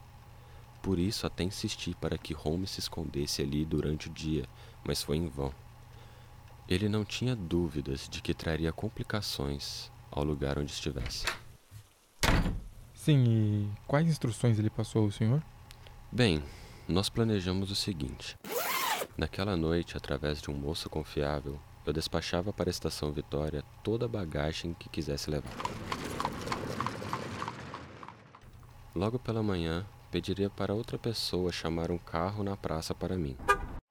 Por 0.81 0.97
isso 0.97 1.27
até 1.27 1.43
insisti 1.43 1.93
para 2.01 2.17
que 2.17 2.33
Holmes 2.33 2.71
se 2.71 2.79
escondesse 2.79 3.43
ali 3.43 3.65
durante 3.65 4.07
o 4.07 4.13
dia, 4.13 4.45
mas 4.85 5.03
foi 5.03 5.17
em 5.17 5.27
vão. 5.27 5.53
Ele 6.69 6.89
não 6.89 7.05
tinha 7.05 7.35
dúvidas 7.35 8.09
de 8.09 8.23
que 8.23 8.33
traria 8.33 8.73
complicações 8.73 9.91
ao 10.09 10.23
lugar 10.23 10.57
onde 10.57 10.71
estivesse. 10.71 11.27
Sim, 12.95 13.25
e 13.25 13.69
quais 13.89 14.07
instruções 14.07 14.57
ele 14.57 14.71
passou 14.71 15.03
ao 15.03 15.11
senhor? 15.11 15.43
Bem, 16.11 16.43
nós 16.89 17.11
planejamos 17.11 17.71
o 17.71 17.75
seguinte. 17.75 18.35
Naquela 19.15 19.55
noite, 19.59 19.95
através 19.95 20.41
de 20.41 20.51
um 20.51 20.55
moço 20.55 20.89
confiável, 20.89 21.61
eu 21.85 21.93
despachava 21.93 22.51
para 22.51 22.71
a 22.71 22.73
estação 22.73 23.13
Vitória 23.13 23.63
toda 23.85 24.07
a 24.07 24.09
bagagem 24.09 24.73
que 24.73 24.89
quisesse 24.89 25.31
levar. 25.31 25.53
Logo 28.95 29.19
pela 29.19 29.43
manhã, 29.43 29.87
pediria 30.11 30.49
para 30.49 30.73
outra 30.73 30.99
pessoa 30.99 31.53
chamar 31.53 31.91
um 31.91 31.99
carro 31.99 32.43
na 32.43 32.57
praça 32.57 32.95
para 32.95 33.19
mim, 33.19 33.37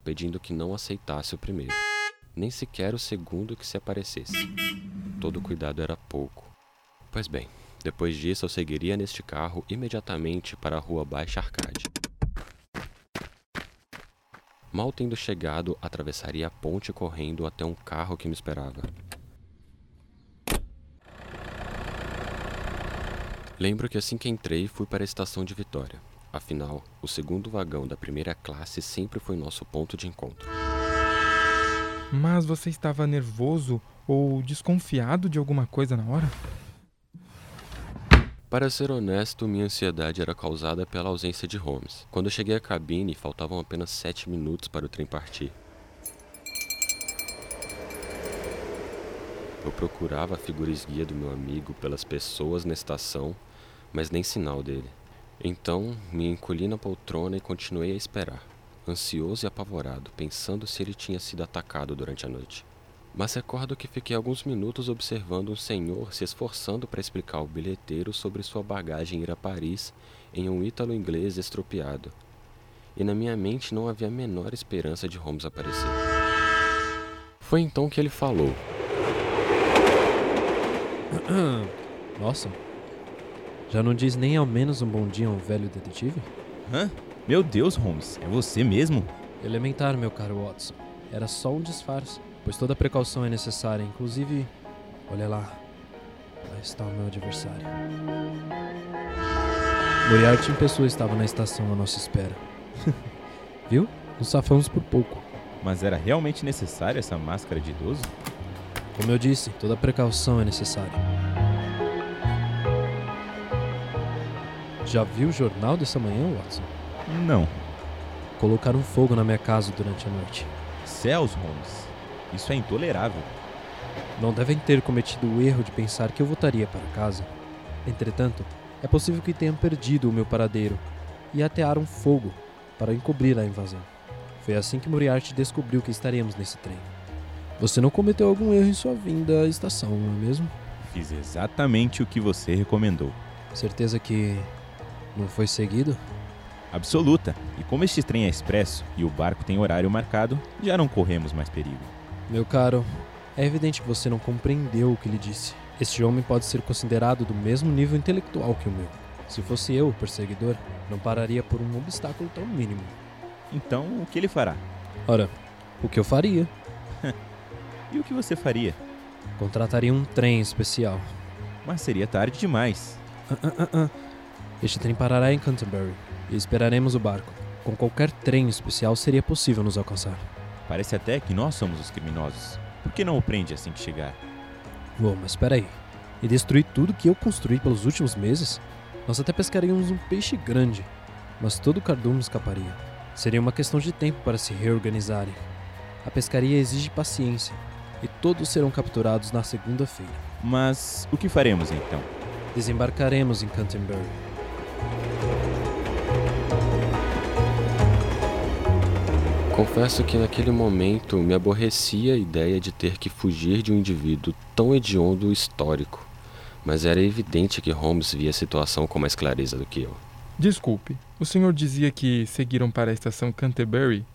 pedindo 0.03 0.39
que 0.39 0.53
não 0.53 0.73
aceitasse 0.73 1.35
o 1.35 1.37
primeiro, 1.37 1.75
nem 2.35 2.49
sequer 2.49 2.95
o 2.95 2.99
segundo 2.99 3.55
que 3.55 3.65
se 3.65 3.77
aparecesse. 3.77 4.33
Todo 5.21 5.39
cuidado 5.39 5.83
era 5.83 5.95
pouco. 5.95 6.51
Pois 7.11 7.27
bem, 7.27 7.47
depois 7.83 8.17
disso 8.17 8.43
eu 8.43 8.49
seguiria 8.49 8.97
neste 8.97 9.21
carro 9.21 9.63
imediatamente 9.69 10.57
para 10.57 10.77
a 10.77 10.79
rua 10.79 11.05
Baixa 11.05 11.39
Arcade. 11.39 11.96
Mal 14.71 14.91
tendo 14.91 15.15
chegado, 15.15 15.77
atravessaria 15.81 16.47
a 16.47 16.49
ponte 16.49 16.91
correndo 16.91 17.45
até 17.45 17.63
um 17.63 17.73
carro 17.73 18.17
que 18.17 18.27
me 18.27 18.33
esperava. 18.33 18.81
Lembro 23.59 23.89
que 23.89 23.97
assim 23.97 24.17
que 24.17 24.29
entrei, 24.29 24.67
fui 24.67 24.85
para 24.85 25.03
a 25.03 25.05
estação 25.05 25.43
de 25.43 25.53
Vitória. 25.53 25.99
Afinal, 26.31 26.83
o 27.01 27.07
segundo 27.07 27.49
vagão 27.49 27.87
da 27.87 27.97
primeira 27.97 28.35
classe 28.35 28.81
sempre 28.81 29.19
foi 29.19 29.35
nosso 29.35 29.65
ponto 29.65 29.97
de 29.97 30.07
encontro. 30.07 30.47
Mas 32.11 32.45
você 32.45 32.69
estava 32.69 33.07
nervoso 33.07 33.81
ou 34.07 34.41
desconfiado 34.41 35.27
de 35.27 35.39
alguma 35.39 35.65
coisa 35.65 35.97
na 35.97 36.05
hora? 36.05 36.29
Para 38.57 38.71
ser 38.71 38.89
honesto, 38.89 39.47
minha 39.47 39.65
ansiedade 39.65 40.19
era 40.19 40.33
causada 40.33 40.83
pela 40.83 41.09
ausência 41.09 41.47
de 41.47 41.57
Holmes. 41.57 42.07
Quando 42.09 42.25
eu 42.25 42.31
cheguei 42.31 42.55
à 42.55 42.59
cabine, 42.59 43.13
faltavam 43.13 43.59
apenas 43.59 43.91
sete 43.91 44.27
minutos 44.27 44.67
para 44.67 44.83
o 44.83 44.89
trem 44.89 45.05
partir. 45.05 45.51
Eu 49.63 49.71
procurava 49.71 50.33
a 50.33 50.39
figura 50.39 50.71
esguia 50.71 51.05
do 51.05 51.13
meu 51.13 51.31
amigo 51.31 51.75
pelas 51.75 52.03
pessoas 52.03 52.65
na 52.65 52.73
estação, 52.73 53.35
mas 53.93 54.09
nem 54.09 54.23
sinal 54.23 54.63
dele. 54.63 54.89
Então, 55.39 55.95
me 56.11 56.25
encolhi 56.25 56.67
na 56.67 56.79
poltrona 56.79 57.37
e 57.37 57.39
continuei 57.39 57.91
a 57.91 57.95
esperar, 57.95 58.41
ansioso 58.87 59.45
e 59.45 59.47
apavorado, 59.47 60.09
pensando 60.17 60.65
se 60.65 60.81
ele 60.81 60.95
tinha 60.95 61.19
sido 61.19 61.43
atacado 61.43 61.95
durante 61.95 62.25
a 62.25 62.29
noite. 62.29 62.65
Mas 63.17 63.33
recordo 63.33 63.75
que 63.75 63.87
fiquei 63.87 64.15
alguns 64.15 64.43
minutos 64.43 64.89
observando 64.89 65.49
um 65.49 65.55
senhor 65.55 66.13
se 66.13 66.23
esforçando 66.23 66.85
para 66.85 67.01
explicar 67.01 67.39
ao 67.39 67.47
bilheteiro 67.47 68.13
sobre 68.13 68.43
sua 68.43 68.61
bagagem 68.61 69.23
ir 69.23 69.31
a 69.31 69.35
Paris 69.35 69.91
em 70.31 70.47
um 70.47 70.63
ítalo-inglês 70.63 71.35
estropiado. 71.35 72.11
E 72.95 73.03
na 73.03 73.15
minha 73.15 73.35
mente 73.35 73.73
não 73.73 73.89
havia 73.89 74.07
a 74.07 74.11
menor 74.11 74.53
esperança 74.53 75.07
de 75.07 75.17
Holmes 75.17 75.45
aparecer. 75.45 75.89
Foi 77.39 77.59
então 77.59 77.89
que 77.89 77.99
ele 77.99 78.09
falou. 78.09 78.53
Nossa. 82.21 82.51
Já 83.71 83.81
não 83.81 83.95
diz 83.95 84.15
nem 84.15 84.37
ao 84.37 84.45
menos 84.45 84.83
um 84.83 84.87
bom 84.87 85.07
dia 85.07 85.27
a 85.27 85.31
um 85.31 85.37
velho 85.37 85.67
detetive? 85.69 86.21
Hã? 86.71 86.91
Meu 87.27 87.41
Deus, 87.41 87.75
Holmes, 87.75 88.19
é 88.21 88.27
você 88.27 88.63
mesmo? 88.63 89.03
Elementar, 89.43 89.97
meu 89.97 90.11
caro 90.11 90.43
Watson. 90.45 90.75
Era 91.11 91.27
só 91.27 91.51
um 91.51 91.61
disfarce, 91.61 92.19
pois 92.47 92.55
toda 92.55 92.73
precaução 92.73 93.25
é 93.25 93.29
necessária, 93.29 93.83
inclusive. 93.83 94.47
Olha 95.11 95.27
lá. 95.27 95.51
Lá 96.49 96.59
está 96.63 96.85
o 96.85 96.89
meu 96.91 97.07
adversário. 97.07 97.67
Moriarty 100.09 100.51
em 100.51 100.55
pessoa 100.55 100.87
estava 100.87 101.13
na 101.13 101.25
estação 101.25 101.73
à 101.73 101.75
nossa 101.75 101.97
espera. 101.97 102.31
Viu? 103.69 103.85
Nos 104.17 104.29
safamos 104.29 104.69
por 104.69 104.81
pouco. 104.81 105.21
Mas 105.61 105.83
era 105.83 105.97
realmente 105.97 106.45
necessária 106.45 106.99
essa 106.99 107.17
máscara 107.17 107.59
de 107.59 107.71
idoso? 107.71 108.03
Como 108.95 109.11
eu 109.11 109.17
disse, 109.17 109.49
toda 109.59 109.75
precaução 109.75 110.39
é 110.39 110.45
necessária. 110.45 110.89
Já 114.85 115.03
viu 115.03 115.27
o 115.27 115.33
jornal 115.33 115.75
dessa 115.75 115.99
manhã, 115.99 116.33
Watson? 116.37 116.63
Não. 117.25 117.45
Colocaram 118.39 118.81
fogo 118.81 119.17
na 119.17 119.23
minha 119.25 119.37
casa 119.37 119.73
durante 119.75 120.07
a 120.07 120.09
noite. 120.09 120.47
Céus, 120.85 121.33
Holmes. 121.33 121.86
Isso 122.33 122.51
é 122.51 122.55
intolerável. 122.55 123.21
Não 124.21 124.33
devem 124.33 124.57
ter 124.57 124.81
cometido 124.81 125.27
o 125.27 125.41
erro 125.41 125.63
de 125.63 125.71
pensar 125.71 126.11
que 126.11 126.21
eu 126.21 126.25
voltaria 126.25 126.67
para 126.67 126.81
casa. 126.93 127.25
Entretanto, 127.87 128.43
é 128.81 128.87
possível 128.87 129.21
que 129.21 129.33
tenham 129.33 129.55
perdido 129.55 130.09
o 130.09 130.13
meu 130.13 130.25
paradeiro 130.25 130.77
e 131.33 131.41
atearam 131.41 131.85
fogo 131.85 132.33
para 132.77 132.93
encobrir 132.93 133.37
a 133.37 133.45
invasão. 133.45 133.79
Foi 134.41 134.55
assim 134.55 134.79
que 134.79 134.89
Moriarty 134.89 135.33
descobriu 135.33 135.81
que 135.81 135.91
estaríamos 135.91 136.35
nesse 136.35 136.57
trem. 136.57 136.77
Você 137.59 137.81
não 137.81 137.89
cometeu 137.89 138.27
algum 138.27 138.53
erro 138.53 138.67
em 138.67 138.73
sua 138.73 138.93
vinda 138.93 139.41
à 139.41 139.47
estação, 139.47 139.89
não 139.89 140.15
é 140.15 140.25
mesmo? 140.25 140.49
Fiz 140.93 141.11
exatamente 141.11 142.03
o 142.03 142.05
que 142.05 142.19
você 142.19 142.55
recomendou. 142.55 143.11
Certeza 143.53 143.97
que 143.97 144.37
não 145.15 145.27
foi 145.27 145.47
seguido? 145.47 145.97
Absoluta. 146.71 147.35
E 147.57 147.63
como 147.63 147.83
este 147.83 148.03
trem 148.03 148.25
é 148.25 148.29
expresso 148.29 148.85
e 148.95 149.03
o 149.03 149.09
barco 149.09 149.43
tem 149.43 149.57
horário 149.57 149.89
marcado, 149.89 150.39
já 150.61 150.77
não 150.77 150.87
corremos 150.87 151.33
mais 151.33 151.49
perigo. 151.49 151.96
Meu 152.29 152.45
caro, 152.45 152.85
é 153.37 153.45
evidente 153.45 153.81
que 153.81 153.87
você 153.87 154.09
não 154.09 154.19
compreendeu 154.19 154.91
o 154.91 154.97
que 154.97 155.07
lhe 155.07 155.17
disse. 155.17 155.53
Este 155.79 156.03
homem 156.03 156.21
pode 156.21 156.43
ser 156.43 156.61
considerado 156.61 157.23
do 157.23 157.33
mesmo 157.33 157.71
nível 157.71 157.97
intelectual 157.97 158.53
que 158.55 158.67
o 158.67 158.71
meu. 158.71 158.87
Se 159.29 159.41
fosse 159.41 159.73
eu 159.73 159.87
o 159.87 159.93
perseguidor, 159.93 160.55
não 160.89 160.99
pararia 160.99 161.41
por 161.41 161.61
um 161.61 161.77
obstáculo 161.77 162.29
tão 162.35 162.45
mínimo. 162.45 162.81
Então, 163.53 163.85
o 164.01 164.05
que 164.05 164.19
ele 164.19 164.27
fará? 164.27 164.55
Ora, 165.07 165.29
o 165.81 165.87
que 165.87 165.99
eu 165.99 166.03
faria? 166.03 166.47
E 167.89 167.99
o 167.99 168.03
que 168.03 168.13
você 168.13 168.35
faria? 168.35 168.75
Contrataria 169.39 169.93
um 169.93 170.03
trem 170.03 170.41
especial. 170.41 170.99
Mas 171.65 171.79
seria 171.79 172.05
tarde 172.05 172.37
demais. 172.37 172.99
Ah, 173.31 173.37
ah, 173.57 173.69
ah. 173.73 173.89
Este 174.61 174.77
trem 174.77 174.93
parará 174.93 175.31
em 175.31 175.39
Canterbury 175.39 175.93
e 176.29 176.35
esperaremos 176.35 176.95
o 176.95 176.99
barco. 176.99 177.31
Com 177.63 177.77
qualquer 177.77 178.11
trem 178.11 178.49
especial 178.49 178.93
seria 178.93 179.23
possível 179.23 179.63
nos 179.63 179.77
alcançar. 179.77 180.19
Parece 180.67 180.95
até 180.95 181.19
que 181.19 181.33
nós 181.33 181.55
somos 181.55 181.79
os 181.79 181.89
criminosos. 181.89 182.59
Por 182.83 182.91
que 182.91 183.05
não 183.05 183.17
o 183.17 183.21
prende 183.21 183.53
assim 183.53 183.71
que 183.71 183.79
chegar? 183.79 184.13
Bom, 184.97 185.15
mas 185.15 185.31
espera 185.31 185.55
aí. 185.55 185.67
E 186.21 186.27
destruir 186.27 186.65
tudo 186.73 186.93
que 186.93 187.07
eu 187.07 187.15
construí 187.15 187.59
pelos 187.59 187.85
últimos 187.85 188.15
meses? 188.15 188.59
Nós 189.07 189.19
até 189.19 189.31
pescaríamos 189.31 189.91
um 189.91 189.97
peixe 190.09 190.35
grande, 190.35 190.83
mas 191.39 191.59
todo 191.59 191.77
o 191.77 191.81
cardume 191.81 192.19
escaparia. 192.19 192.75
Seria 193.15 193.39
uma 193.39 193.51
questão 193.51 193.79
de 193.79 193.91
tempo 193.91 194.19
para 194.23 194.37
se 194.37 194.53
reorganizarem. 194.53 195.33
A 196.05 196.11
pescaria 196.11 196.57
exige 196.57 196.89
paciência, 196.89 197.55
e 198.01 198.07
todos 198.07 198.49
serão 198.49 198.69
capturados 198.69 199.31
na 199.31 199.43
segunda-feira. 199.43 200.11
Mas 200.43 201.07
o 201.11 201.17
que 201.17 201.29
faremos 201.29 201.71
então? 201.71 202.01
Desembarcaremos 202.55 203.43
em 203.43 203.47
Canterbury. 203.47 203.99
Confesso 209.57 210.03
que 210.03 210.17
naquele 210.17 210.51
momento 210.51 211.17
me 211.17 211.33
aborrecia 211.33 212.13
a 212.13 212.17
ideia 212.17 212.59
de 212.59 212.71
ter 212.71 212.99
que 212.99 213.09
fugir 213.09 213.63
de 213.63 213.73
um 213.73 213.79
indivíduo 213.79 214.31
tão 214.55 214.75
hediondo 214.75 215.29
e 215.29 215.33
histórico, 215.33 216.07
mas 216.63 216.85
era 216.85 217.01
evidente 217.01 217.59
que 217.59 217.71
Holmes 217.71 218.13
via 218.13 218.29
a 218.29 218.33
situação 218.33 218.85
com 218.85 218.99
mais 218.99 219.15
clareza 219.15 219.57
do 219.57 219.65
que 219.65 219.81
eu. 219.81 219.97
Desculpe, 220.37 220.95
o 221.19 221.25
senhor 221.25 221.51
dizia 221.53 221.89
que 221.89 222.27
seguiram 222.27 222.69
para 222.69 222.91
a 222.91 222.93
estação 222.93 223.31
Canterbury, 223.31 224.05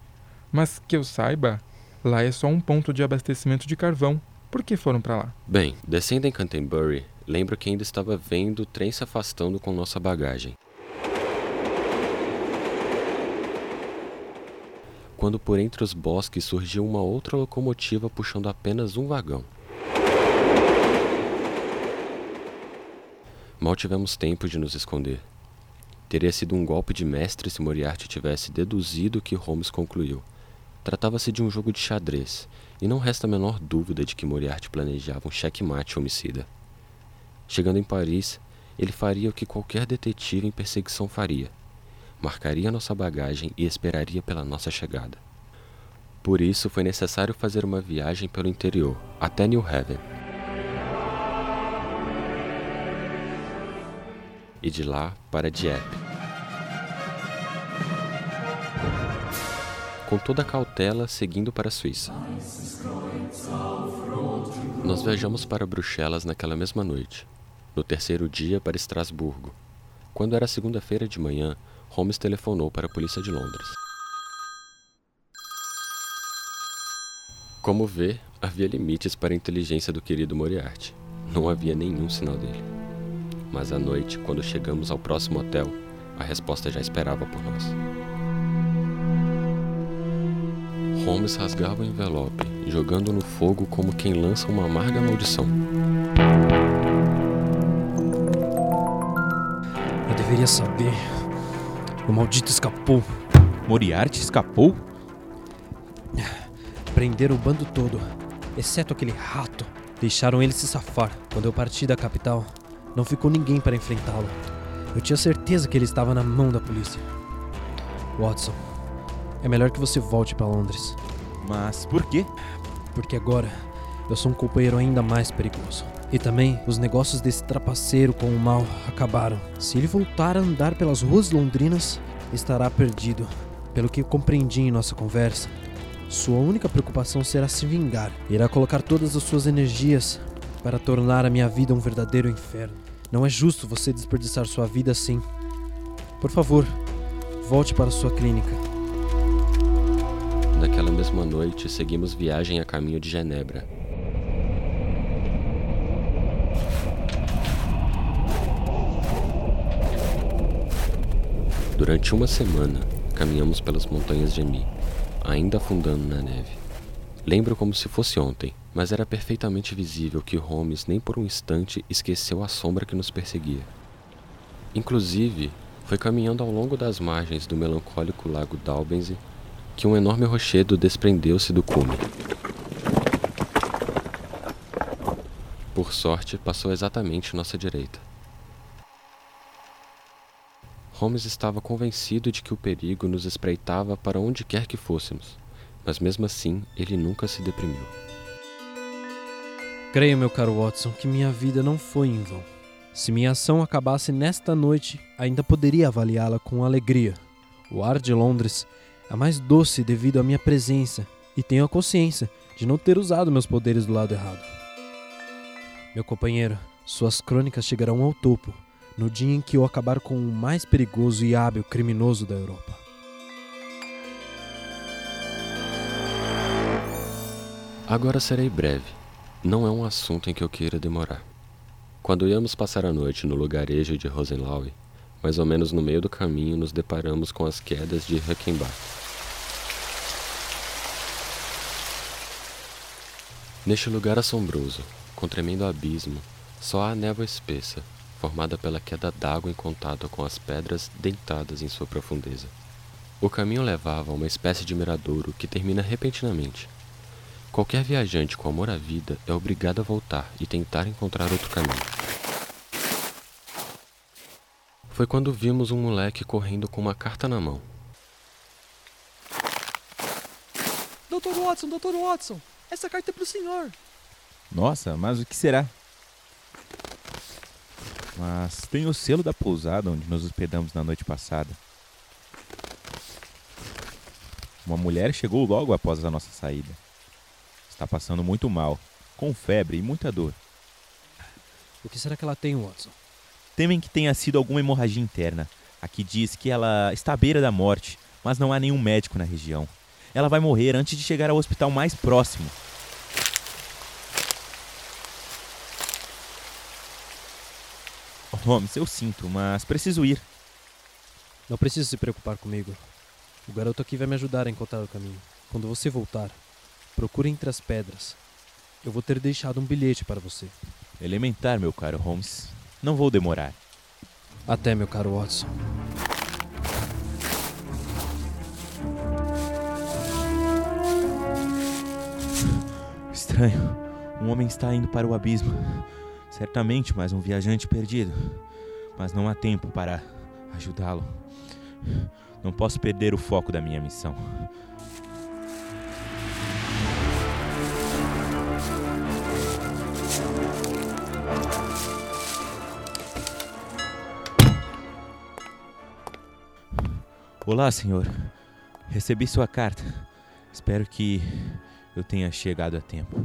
mas 0.52 0.80
que 0.86 0.96
eu 0.96 1.02
saiba, 1.02 1.60
lá 2.04 2.22
é 2.22 2.30
só 2.30 2.46
um 2.46 2.60
ponto 2.60 2.92
de 2.92 3.02
abastecimento 3.02 3.66
de 3.66 3.74
carvão. 3.74 4.22
Por 4.48 4.62
que 4.62 4.76
foram 4.76 5.00
para 5.00 5.16
lá? 5.16 5.34
Bem, 5.44 5.74
descendo 5.84 6.28
em 6.28 6.30
Canterbury, 6.30 7.04
lembro 7.26 7.56
que 7.56 7.68
ainda 7.68 7.82
estava 7.82 8.16
vendo 8.16 8.60
o 8.60 8.66
trem 8.66 8.92
se 8.92 9.02
afastando 9.02 9.58
com 9.58 9.72
nossa 9.72 9.98
bagagem. 9.98 10.54
Quando 15.22 15.38
por 15.38 15.56
entre 15.60 15.84
os 15.84 15.94
bosques 15.94 16.44
surgiu 16.44 16.84
uma 16.84 17.00
outra 17.00 17.36
locomotiva 17.36 18.10
puxando 18.10 18.48
apenas 18.48 18.96
um 18.96 19.06
vagão. 19.06 19.44
Mal 23.60 23.76
tivemos 23.76 24.16
tempo 24.16 24.48
de 24.48 24.58
nos 24.58 24.74
esconder. 24.74 25.20
Teria 26.08 26.32
sido 26.32 26.56
um 26.56 26.64
golpe 26.64 26.92
de 26.92 27.04
mestre 27.04 27.48
se 27.50 27.62
Moriarty 27.62 28.08
tivesse 28.08 28.50
deduzido 28.50 29.20
o 29.20 29.22
que 29.22 29.36
Holmes 29.36 29.70
concluiu. 29.70 30.20
Tratava-se 30.82 31.30
de 31.30 31.40
um 31.40 31.48
jogo 31.48 31.72
de 31.72 31.78
xadrez, 31.78 32.48
e 32.80 32.88
não 32.88 32.98
resta 32.98 33.28
a 33.28 33.30
menor 33.30 33.60
dúvida 33.60 34.04
de 34.04 34.16
que 34.16 34.26
Moriarty 34.26 34.68
planejava 34.70 35.28
um 35.28 35.30
checkmate 35.30 36.00
homicida. 36.00 36.48
Chegando 37.46 37.78
em 37.78 37.84
Paris, 37.84 38.40
ele 38.76 38.90
faria 38.90 39.30
o 39.30 39.32
que 39.32 39.46
qualquer 39.46 39.86
detetive 39.86 40.48
em 40.48 40.50
perseguição 40.50 41.06
faria: 41.06 41.48
marcaria 42.22 42.70
nossa 42.70 42.94
bagagem 42.94 43.50
e 43.58 43.66
esperaria 43.66 44.22
pela 44.22 44.44
nossa 44.44 44.70
chegada. 44.70 45.18
Por 46.22 46.40
isso 46.40 46.70
foi 46.70 46.84
necessário 46.84 47.34
fazer 47.34 47.64
uma 47.64 47.80
viagem 47.80 48.28
pelo 48.28 48.46
interior, 48.46 48.96
até 49.20 49.44
New 49.48 49.60
Haven. 49.60 49.98
E 54.62 54.70
de 54.70 54.84
lá 54.84 55.12
para 55.32 55.50
Dieppe. 55.50 55.96
Com 60.08 60.16
toda 60.18 60.42
a 60.42 60.44
cautela, 60.44 61.08
seguindo 61.08 61.50
para 61.50 61.66
a 61.66 61.70
Suíça. 61.72 62.12
Nós 64.84 65.02
viajamos 65.02 65.44
para 65.44 65.66
Bruxelas 65.66 66.24
naquela 66.24 66.54
mesma 66.54 66.84
noite. 66.84 67.26
No 67.74 67.82
terceiro 67.82 68.28
dia, 68.28 68.60
para 68.60 68.76
Estrasburgo. 68.76 69.52
Quando 70.14 70.36
era 70.36 70.46
segunda-feira 70.46 71.08
de 71.08 71.18
manhã, 71.18 71.56
Holmes 71.92 72.16
telefonou 72.16 72.70
para 72.70 72.86
a 72.86 72.88
polícia 72.88 73.20
de 73.20 73.30
Londres. 73.30 73.68
Como 77.60 77.86
vê, 77.86 78.18
havia 78.40 78.66
limites 78.66 79.14
para 79.14 79.34
a 79.34 79.36
inteligência 79.36 79.92
do 79.92 80.00
querido 80.00 80.34
Moriarty. 80.34 80.94
Não 81.30 81.50
havia 81.50 81.74
nenhum 81.74 82.08
sinal 82.08 82.38
dele. 82.38 82.64
Mas 83.52 83.72
à 83.72 83.78
noite, 83.78 84.18
quando 84.20 84.42
chegamos 84.42 84.90
ao 84.90 84.98
próximo 84.98 85.40
hotel, 85.40 85.66
a 86.18 86.24
resposta 86.24 86.70
já 86.70 86.80
esperava 86.80 87.26
por 87.26 87.42
nós. 87.42 87.64
Holmes 91.04 91.36
rasgava 91.36 91.82
o 91.82 91.84
envelope, 91.84 92.46
jogando 92.68 93.12
no 93.12 93.20
fogo 93.20 93.66
como 93.66 93.94
quem 93.94 94.14
lança 94.14 94.48
uma 94.48 94.64
amarga 94.64 94.98
maldição. 94.98 95.46
Eu 100.08 100.14
deveria 100.14 100.46
saber. 100.46 101.21
O 102.08 102.12
maldito 102.12 102.50
escapou. 102.50 103.02
Moriarty 103.68 104.20
escapou? 104.20 104.74
Prenderam 106.94 107.36
o 107.36 107.38
bando 107.38 107.64
todo, 107.64 108.00
exceto 108.56 108.92
aquele 108.92 109.12
rato. 109.12 109.64
Deixaram 110.00 110.42
ele 110.42 110.52
se 110.52 110.66
safar. 110.66 111.10
Quando 111.32 111.46
eu 111.46 111.52
parti 111.52 111.86
da 111.86 111.96
capital, 111.96 112.44
não 112.94 113.04
ficou 113.04 113.30
ninguém 113.30 113.60
para 113.60 113.74
enfrentá-lo. 113.76 114.26
Eu 114.94 115.00
tinha 115.00 115.16
certeza 115.16 115.68
que 115.68 115.78
ele 115.78 115.84
estava 115.84 116.12
na 116.12 116.22
mão 116.22 116.50
da 116.50 116.60
polícia. 116.60 117.00
Watson, 118.18 118.52
é 119.42 119.48
melhor 119.48 119.70
que 119.70 119.80
você 119.80 119.98
volte 119.98 120.34
para 120.34 120.46
Londres, 120.46 120.94
Mas 121.48 121.86
por 121.86 122.04
quê? 122.06 122.26
porque 122.94 123.16
agora 123.16 123.48
eu 124.10 124.14
sou 124.14 124.30
um 124.30 124.34
companheiro 124.34 124.76
ainda 124.76 125.02
mais 125.02 125.30
perigoso. 125.30 125.84
E 126.12 126.18
também 126.18 126.60
os 126.66 126.76
negócios 126.76 127.22
desse 127.22 127.42
trapaceiro 127.42 128.12
com 128.12 128.26
o 128.26 128.38
mal 128.38 128.66
acabaram. 128.86 129.40
Se 129.58 129.78
ele 129.78 129.86
voltar 129.86 130.36
a 130.36 130.40
andar 130.40 130.74
pelas 130.74 131.00
ruas 131.00 131.30
londrinas, 131.30 131.98
estará 132.32 132.68
perdido. 132.68 133.26
Pelo 133.72 133.88
que 133.88 134.02
compreendi 134.02 134.60
em 134.60 134.70
nossa 134.70 134.94
conversa, 134.94 135.48
sua 136.10 136.36
única 136.36 136.68
preocupação 136.68 137.24
será 137.24 137.48
se 137.48 137.64
vingar. 137.64 138.12
Irá 138.28 138.46
colocar 138.46 138.82
todas 138.82 139.16
as 139.16 139.22
suas 139.22 139.46
energias 139.46 140.20
para 140.62 140.78
tornar 140.78 141.24
a 141.24 141.30
minha 141.30 141.48
vida 141.48 141.72
um 141.72 141.78
verdadeiro 141.78 142.28
inferno. 142.28 142.74
Não 143.10 143.24
é 143.24 143.28
justo 143.30 143.66
você 143.66 143.92
desperdiçar 143.92 144.46
sua 144.46 144.66
vida 144.66 144.92
assim. 144.92 145.20
Por 146.20 146.30
favor, 146.30 146.66
volte 147.48 147.74
para 147.74 147.90
sua 147.90 148.10
clínica. 148.10 148.52
Naquela 150.60 150.90
mesma 150.90 151.24
noite, 151.24 151.70
seguimos 151.70 152.12
viagem 152.12 152.60
a 152.60 152.64
caminho 152.64 153.00
de 153.00 153.08
Genebra. 153.08 153.81
Durante 161.84 162.14
uma 162.14 162.28
semana, 162.28 162.78
caminhamos 163.12 163.60
pelas 163.60 163.86
montanhas 163.86 164.32
de 164.32 164.40
Emi, 164.40 164.64
ainda 165.20 165.56
afundando 165.56 166.06
na 166.06 166.22
neve. 166.22 166.56
Lembro 167.26 167.56
como 167.56 167.74
se 167.74 167.88
fosse 167.88 168.20
ontem, 168.20 168.54
mas 168.72 168.92
era 168.92 169.04
perfeitamente 169.04 169.74
visível 169.74 170.22
que 170.22 170.36
Holmes 170.36 170.86
nem 170.86 171.00
por 171.00 171.18
um 171.18 171.24
instante 171.24 171.84
esqueceu 171.90 172.40
a 172.40 172.46
sombra 172.46 172.86
que 172.86 172.94
nos 172.94 173.10
perseguia. 173.10 173.62
Inclusive, 174.72 175.50
foi 175.84 175.98
caminhando 175.98 176.44
ao 176.44 176.52
longo 176.52 176.76
das 176.76 177.00
margens 177.00 177.48
do 177.48 177.56
melancólico 177.56 178.28
lago 178.28 178.56
Dalbense 178.64 179.16
que 179.74 179.88
um 179.88 179.96
enorme 179.96 180.24
rochedo 180.24 180.76
desprendeu-se 180.76 181.52
do 181.52 181.64
cume. 181.64 181.98
Por 185.74 185.92
sorte, 185.92 186.38
passou 186.38 186.70
exatamente 186.70 187.34
nossa 187.34 187.58
direita. 187.58 188.11
Holmes 191.02 191.24
estava 191.24 191.60
convencido 191.60 192.30
de 192.30 192.40
que 192.42 192.54
o 192.54 192.56
perigo 192.56 193.08
nos 193.08 193.24
espreitava 193.24 193.96
para 193.96 194.20
onde 194.20 194.44
quer 194.44 194.68
que 194.68 194.76
fôssemos, 194.76 195.36
mas 195.84 195.98
mesmo 195.98 196.24
assim 196.24 196.62
ele 196.76 196.96
nunca 196.96 197.26
se 197.26 197.42
deprimiu. 197.42 197.84
Creio, 199.92 200.16
meu 200.16 200.30
caro 200.30 200.62
Watson, 200.62 200.92
que 200.92 201.08
minha 201.08 201.28
vida 201.32 201.60
não 201.60 201.76
foi 201.76 202.06
em 202.06 202.22
vão. 202.22 202.40
Se 202.94 203.10
minha 203.10 203.32
ação 203.32 203.60
acabasse 203.60 204.12
nesta 204.12 204.54
noite, 204.54 205.00
ainda 205.18 205.42
poderia 205.42 205.88
avaliá-la 205.88 206.38
com 206.38 206.64
alegria. 206.64 207.14
O 207.68 207.82
ar 207.82 207.98
de 207.98 208.14
Londres 208.14 208.64
é 209.10 209.16
mais 209.16 209.40
doce 209.40 209.82
devido 209.82 210.20
à 210.20 210.22
minha 210.22 210.38
presença 210.38 211.04
e 211.36 211.42
tenho 211.42 211.64
a 211.64 211.68
consciência 211.68 212.30
de 212.56 212.64
não 212.64 212.78
ter 212.78 212.96
usado 212.96 213.28
meus 213.28 213.44
poderes 213.44 213.86
do 213.86 213.92
lado 213.92 214.14
errado. 214.14 214.38
Meu 215.96 216.04
companheiro, 216.04 216.56
suas 216.86 217.20
crônicas 217.20 217.64
chegarão 217.64 218.00
ao 218.04 218.14
topo 218.14 218.54
no 218.96 219.10
dia 219.10 219.34
em 219.34 219.40
que 219.40 219.56
eu 219.56 219.64
acabar 219.64 220.00
com 220.00 220.16
o 220.16 220.32
mais 220.32 220.64
perigoso 220.64 221.24
e 221.24 221.34
hábil 221.34 221.64
criminoso 221.64 222.26
da 222.26 222.34
Europa. 222.34 222.78
Agora 227.86 228.20
serei 228.20 228.48
breve. 228.48 228.84
Não 229.44 229.66
é 229.66 229.70
um 229.70 229.84
assunto 229.84 230.30
em 230.30 230.34
que 230.34 230.42
eu 230.42 230.48
queira 230.48 230.78
demorar. 230.78 231.22
Quando 232.02 232.26
íamos 232.26 232.54
passar 232.54 232.86
a 232.86 232.92
noite 232.92 233.26
no 233.26 233.34
lugarejo 233.34 233.98
de 233.98 234.08
Rosenlau, 234.08 234.66
mais 235.22 235.38
ou 235.38 235.46
menos 235.46 235.72
no 235.72 235.82
meio 235.82 236.00
do 236.00 236.08
caminho 236.08 236.56
nos 236.56 236.72
deparamos 236.72 237.30
com 237.30 237.44
as 237.44 237.60
quedas 237.60 238.06
de 238.06 238.16
Huckenbach. 238.16 238.72
Neste 243.64 243.88
lugar 243.88 244.18
assombroso, 244.18 244.82
com 245.14 245.28
tremendo 245.28 245.64
abismo, 245.64 246.20
só 246.60 246.82
há 246.82 246.94
névoa 246.94 247.24
espessa, 247.24 247.82
formada 248.22 248.56
pela 248.56 248.78
queda 248.78 249.10
d'água 249.10 249.50
em 249.50 249.54
contato 249.54 250.08
com 250.08 250.24
as 250.24 250.38
pedras 250.38 250.88
dentadas 251.00 251.60
em 251.60 251.66
sua 251.66 251.88
profundeza. 251.88 252.46
O 253.20 253.28
caminho 253.28 253.64
levava 253.64 254.12
a 254.12 254.14
uma 254.14 254.28
espécie 254.28 254.64
de 254.64 254.76
miradouro 254.76 255.32
que 255.32 255.48
termina 255.48 255.82
repentinamente. 255.82 256.68
Qualquer 257.50 257.82
viajante 257.82 258.36
com 258.36 258.48
amor 258.48 258.70
à 258.70 258.76
vida 258.76 259.18
é 259.26 259.32
obrigado 259.32 259.80
a 259.80 259.82
voltar 259.82 260.30
e 260.38 260.46
tentar 260.46 260.86
encontrar 260.86 261.32
outro 261.32 261.50
caminho. 261.50 261.74
Foi 264.90 265.04
quando 265.04 265.32
vimos 265.32 265.72
um 265.72 265.78
moleque 265.78 266.24
correndo 266.24 266.68
com 266.68 266.80
uma 266.80 266.94
carta 266.94 267.26
na 267.26 267.40
mão. 267.40 267.60
Doutor 271.10 271.34
Watson, 271.34 271.68
Doutor 271.68 271.92
Watson, 271.92 272.40
essa 272.70 272.88
carta 272.88 273.10
é 273.10 273.12
pro 273.12 273.26
senhor. 273.26 273.68
Nossa, 274.52 274.96
mas 274.96 275.18
o 275.18 275.26
que 275.26 275.34
será? 275.34 275.66
Mas 278.22 278.60
tem 278.70 278.86
o 278.86 278.94
selo 278.94 279.20
da 279.20 279.34
pousada 279.34 279.90
onde 279.90 280.08
nos 280.08 280.24
hospedamos 280.24 280.72
na 280.72 280.84
noite 280.84 281.04
passada. 281.04 281.50
Uma 284.64 284.76
mulher 284.76 285.12
chegou 285.12 285.44
logo 285.44 285.72
após 285.72 286.04
a 286.04 286.10
nossa 286.10 286.30
saída. 286.30 286.68
Está 287.68 287.84
passando 287.84 288.22
muito 288.22 288.48
mal, 288.48 288.78
com 289.16 289.34
febre 289.34 289.78
e 289.78 289.82
muita 289.82 290.12
dor. 290.12 290.32
O 291.84 291.88
que 291.88 291.98
será 291.98 292.16
que 292.16 292.24
ela 292.24 292.36
tem, 292.36 292.54
Watson? 292.54 292.90
Temem 293.56 293.80
que 293.80 293.90
tenha 293.90 294.14
sido 294.14 294.38
alguma 294.38 294.60
hemorragia 294.60 295.02
interna. 295.02 295.50
Aqui 295.80 296.04
diz 296.04 296.36
que 296.36 296.48
ela 296.48 296.92
está 296.92 297.14
à 297.14 297.16
beira 297.16 297.40
da 297.40 297.50
morte, 297.50 297.98
mas 298.22 298.38
não 298.38 298.52
há 298.52 298.60
nenhum 298.60 298.78
médico 298.78 299.18
na 299.18 299.24
região. 299.24 299.68
Ela 300.14 300.28
vai 300.28 300.38
morrer 300.38 300.76
antes 300.76 300.96
de 300.96 301.02
chegar 301.02 301.28
ao 301.28 301.38
hospital 301.38 301.72
mais 301.72 301.92
próximo. 301.92 302.48
Holmes, 308.44 308.76
eu 308.76 308.84
sinto, 308.86 309.28
mas 309.28 309.64
preciso 309.64 310.04
ir. 310.04 310.20
Não 311.48 311.56
precisa 311.56 311.88
se 311.88 311.96
preocupar 311.96 312.36
comigo. 312.36 312.74
O 313.48 313.52
garoto 313.52 313.82
aqui 313.82 313.96
vai 313.96 314.06
me 314.06 314.14
ajudar 314.14 314.46
a 314.46 314.50
encontrar 314.50 314.82
o 314.82 314.88
caminho. 314.88 315.20
Quando 315.50 315.68
você 315.68 315.88
voltar, 315.88 316.30
procure 316.96 317.28
entre 317.28 317.48
as 317.48 317.60
pedras. 317.60 318.16
Eu 318.84 318.90
vou 318.90 319.02
ter 319.02 319.20
deixado 319.20 319.60
um 319.60 319.64
bilhete 319.64 320.04
para 320.04 320.20
você. 320.20 320.46
Elementar, 321.00 321.60
meu 321.60 321.72
caro 321.72 321.98
Holmes. 321.98 322.48
Não 322.82 322.96
vou 322.96 323.10
demorar. 323.10 323.52
Até, 324.46 324.74
meu 324.74 324.88
caro 324.88 325.16
Watson. 325.16 325.46
Estranho. 333.12 333.76
Um 334.20 334.30
homem 334.30 334.46
está 334.46 334.74
indo 334.74 334.88
para 334.88 335.06
o 335.06 335.14
abismo. 335.14 335.52
Certamente 336.32 336.96
mais 336.96 337.12
um 337.12 337.20
viajante 337.20 337.68
perdido. 337.68 338.10
Mas 338.96 339.12
não 339.12 339.28
há 339.28 339.34
tempo 339.34 339.68
para 339.68 340.02
ajudá-lo. 340.54 341.06
Não 342.42 342.50
posso 342.50 342.80
perder 342.80 343.12
o 343.12 343.18
foco 343.18 343.52
da 343.52 343.60
minha 343.60 343.78
missão. 343.78 344.16
Olá, 357.44 357.70
senhor. 357.70 358.10
Recebi 358.88 359.26
sua 359.26 359.46
carta. 359.46 359.84
Espero 360.50 360.86
que 360.86 361.20
eu 361.94 362.02
tenha 362.02 362.32
chegado 362.32 362.74
a 362.74 362.80
tempo. 362.80 363.22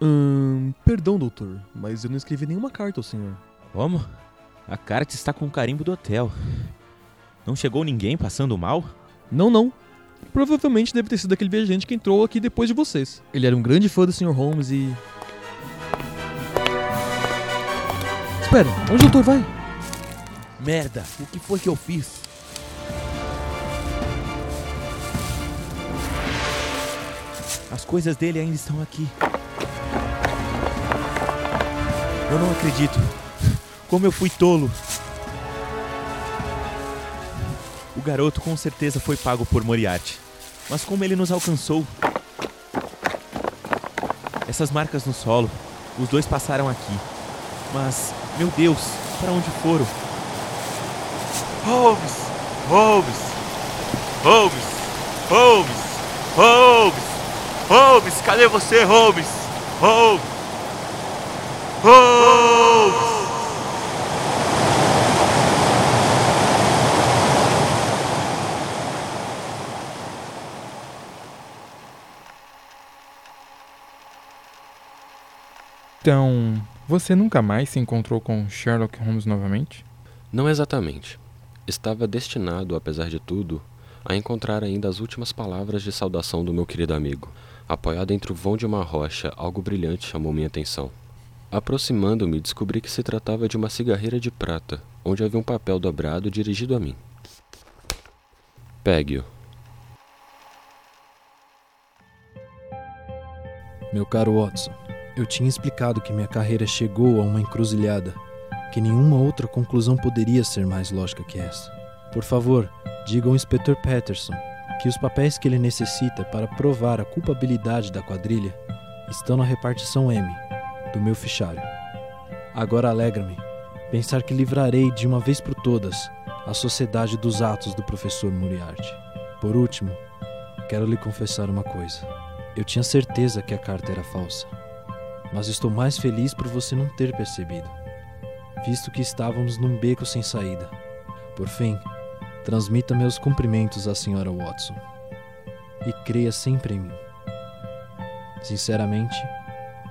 Hum, 0.00 0.72
perdão, 0.84 1.18
doutor, 1.18 1.60
mas 1.74 2.04
eu 2.04 2.10
não 2.10 2.16
escrevi 2.16 2.46
nenhuma 2.46 2.70
carta 2.70 3.00
ao 3.00 3.04
senhor. 3.04 3.36
Como? 3.72 4.04
A 4.66 4.76
carta 4.76 5.14
está 5.14 5.32
com 5.32 5.46
o 5.46 5.50
carimbo 5.50 5.84
do 5.84 5.92
hotel. 5.92 6.32
Não 7.46 7.54
chegou 7.54 7.84
ninguém 7.84 8.16
passando 8.16 8.56
mal? 8.56 8.84
Não, 9.30 9.50
não. 9.50 9.72
Provavelmente 10.32 10.94
deve 10.94 11.08
ter 11.08 11.18
sido 11.18 11.32
aquele 11.32 11.50
viajante 11.50 11.86
que 11.86 11.94
entrou 11.94 12.24
aqui 12.24 12.40
depois 12.40 12.68
de 12.68 12.74
vocês. 12.74 13.22
Ele 13.32 13.46
era 13.46 13.56
um 13.56 13.62
grande 13.62 13.88
fã 13.88 14.06
do 14.06 14.12
Sr. 14.12 14.30
Holmes 14.30 14.70
e. 14.70 14.92
Espera, 18.40 18.68
onde 18.90 18.94
o 19.06 19.10
doutor 19.10 19.22
vai? 19.22 19.44
Merda, 20.60 21.04
o 21.20 21.26
que 21.26 21.38
foi 21.38 21.58
que 21.58 21.68
eu 21.68 21.76
fiz? 21.76 22.22
As 27.70 27.84
coisas 27.84 28.16
dele 28.16 28.38
ainda 28.38 28.54
estão 28.54 28.80
aqui. 28.80 29.06
Eu 32.30 32.38
não 32.38 32.50
acredito. 32.50 32.98
Como 33.88 34.06
eu 34.06 34.12
fui 34.12 34.30
tolo. 34.30 34.70
O 37.96 38.02
garoto 38.02 38.40
com 38.40 38.56
certeza 38.56 38.98
foi 38.98 39.16
pago 39.16 39.46
por 39.46 39.62
Moriarty. 39.62 40.18
Mas 40.68 40.84
como 40.84 41.04
ele 41.04 41.14
nos 41.14 41.30
alcançou? 41.30 41.86
Essas 44.48 44.70
marcas 44.70 45.04
no 45.04 45.12
solo. 45.12 45.50
Os 45.98 46.08
dois 46.08 46.26
passaram 46.26 46.68
aqui. 46.68 46.98
Mas, 47.72 48.12
meu 48.38 48.48
Deus, 48.56 48.78
para 49.20 49.30
onde 49.30 49.48
foram? 49.62 49.86
Holmes! 51.64 52.12
Holmes! 52.68 53.16
Holmes! 54.22 54.64
Holmes! 55.28 55.76
Holmes! 56.36 57.04
Holmes! 57.68 58.14
Cadê 58.24 58.48
você, 58.48 58.84
Holmes? 58.84 59.26
Holmes! 59.80 60.33
Holmes! 61.84 62.94
Então, 76.00 76.54
você 76.88 77.14
nunca 77.14 77.42
mais 77.42 77.68
se 77.68 77.78
encontrou 77.78 78.18
com 78.18 78.48
Sherlock 78.48 78.98
Holmes 78.98 79.26
novamente? 79.26 79.84
Não 80.32 80.48
exatamente. 80.48 81.20
Estava 81.66 82.06
destinado, 82.06 82.74
apesar 82.74 83.10
de 83.10 83.20
tudo, 83.20 83.60
a 84.02 84.16
encontrar 84.16 84.64
ainda 84.64 84.88
as 84.88 85.00
últimas 85.00 85.32
palavras 85.32 85.82
de 85.82 85.92
saudação 85.92 86.42
do 86.42 86.54
meu 86.54 86.64
querido 86.64 86.94
amigo. 86.94 87.30
Apoiado 87.68 88.12
entre 88.12 88.32
o 88.32 88.34
vão 88.34 88.56
de 88.56 88.64
uma 88.64 88.82
rocha, 88.82 89.30
algo 89.36 89.60
brilhante 89.60 90.06
chamou 90.06 90.32
minha 90.32 90.46
atenção. 90.46 90.90
Aproximando-me, 91.54 92.40
descobri 92.40 92.80
que 92.80 92.90
se 92.90 93.00
tratava 93.00 93.46
de 93.46 93.56
uma 93.56 93.70
cigarreira 93.70 94.18
de 94.18 94.28
prata, 94.28 94.82
onde 95.04 95.22
havia 95.22 95.38
um 95.38 95.42
papel 95.42 95.78
dobrado 95.78 96.28
dirigido 96.28 96.74
a 96.74 96.80
mim. 96.80 96.96
Pegue-o. 98.82 99.24
Meu 103.92 104.04
caro 104.04 104.42
Watson, 104.42 104.72
eu 105.16 105.24
tinha 105.24 105.48
explicado 105.48 106.00
que 106.00 106.12
minha 106.12 106.26
carreira 106.26 106.66
chegou 106.66 107.22
a 107.22 107.24
uma 107.24 107.40
encruzilhada, 107.40 108.12
que 108.72 108.80
nenhuma 108.80 109.16
outra 109.16 109.46
conclusão 109.46 109.96
poderia 109.96 110.42
ser 110.42 110.66
mais 110.66 110.90
lógica 110.90 111.22
que 111.22 111.38
essa. 111.38 111.70
Por 112.12 112.24
favor, 112.24 112.68
diga 113.06 113.28
ao 113.28 113.36
inspetor 113.36 113.76
Patterson 113.76 114.34
que 114.82 114.88
os 114.88 114.98
papéis 114.98 115.38
que 115.38 115.46
ele 115.46 115.60
necessita 115.60 116.24
para 116.24 116.48
provar 116.48 117.00
a 117.00 117.04
culpabilidade 117.04 117.92
da 117.92 118.02
quadrilha 118.02 118.52
estão 119.08 119.36
na 119.36 119.44
repartição 119.44 120.10
M 120.10 120.43
do 120.94 121.02
meu 121.02 121.14
fichário. 121.14 121.62
Agora 122.54 122.88
alegra-me 122.88 123.36
pensar 123.90 124.22
que 124.22 124.32
livrarei 124.32 124.90
de 124.92 125.06
uma 125.06 125.20
vez 125.20 125.40
por 125.40 125.54
todas 125.54 126.10
a 126.46 126.54
sociedade 126.54 127.16
dos 127.18 127.42
atos 127.42 127.74
do 127.74 127.82
professor 127.82 128.30
Moriarty. 128.32 128.88
Por 129.40 129.56
último, 129.56 129.90
quero 130.68 130.86
lhe 130.86 130.96
confessar 130.96 131.50
uma 131.50 131.64
coisa. 131.64 132.06
Eu 132.56 132.64
tinha 132.64 132.82
certeza 132.82 133.42
que 133.42 133.52
a 133.52 133.58
carta 133.58 133.90
era 133.90 134.04
falsa, 134.04 134.46
mas 135.32 135.48
estou 135.48 135.70
mais 135.70 135.98
feliz 135.98 136.32
por 136.32 136.46
você 136.46 136.76
não 136.76 136.88
ter 136.96 137.14
percebido, 137.16 137.68
visto 138.64 138.90
que 138.90 139.02
estávamos 139.02 139.58
num 139.58 139.78
beco 139.78 140.06
sem 140.06 140.22
saída. 140.22 140.70
Por 141.34 141.48
fim, 141.48 141.78
transmita 142.44 142.94
meus 142.94 143.18
cumprimentos 143.18 143.88
à 143.88 143.94
senhora 143.94 144.30
Watson 144.30 144.76
e 145.86 145.92
creia 146.04 146.30
sempre 146.30 146.74
em 146.74 146.80
mim. 146.80 146.94
Sinceramente, 148.42 149.16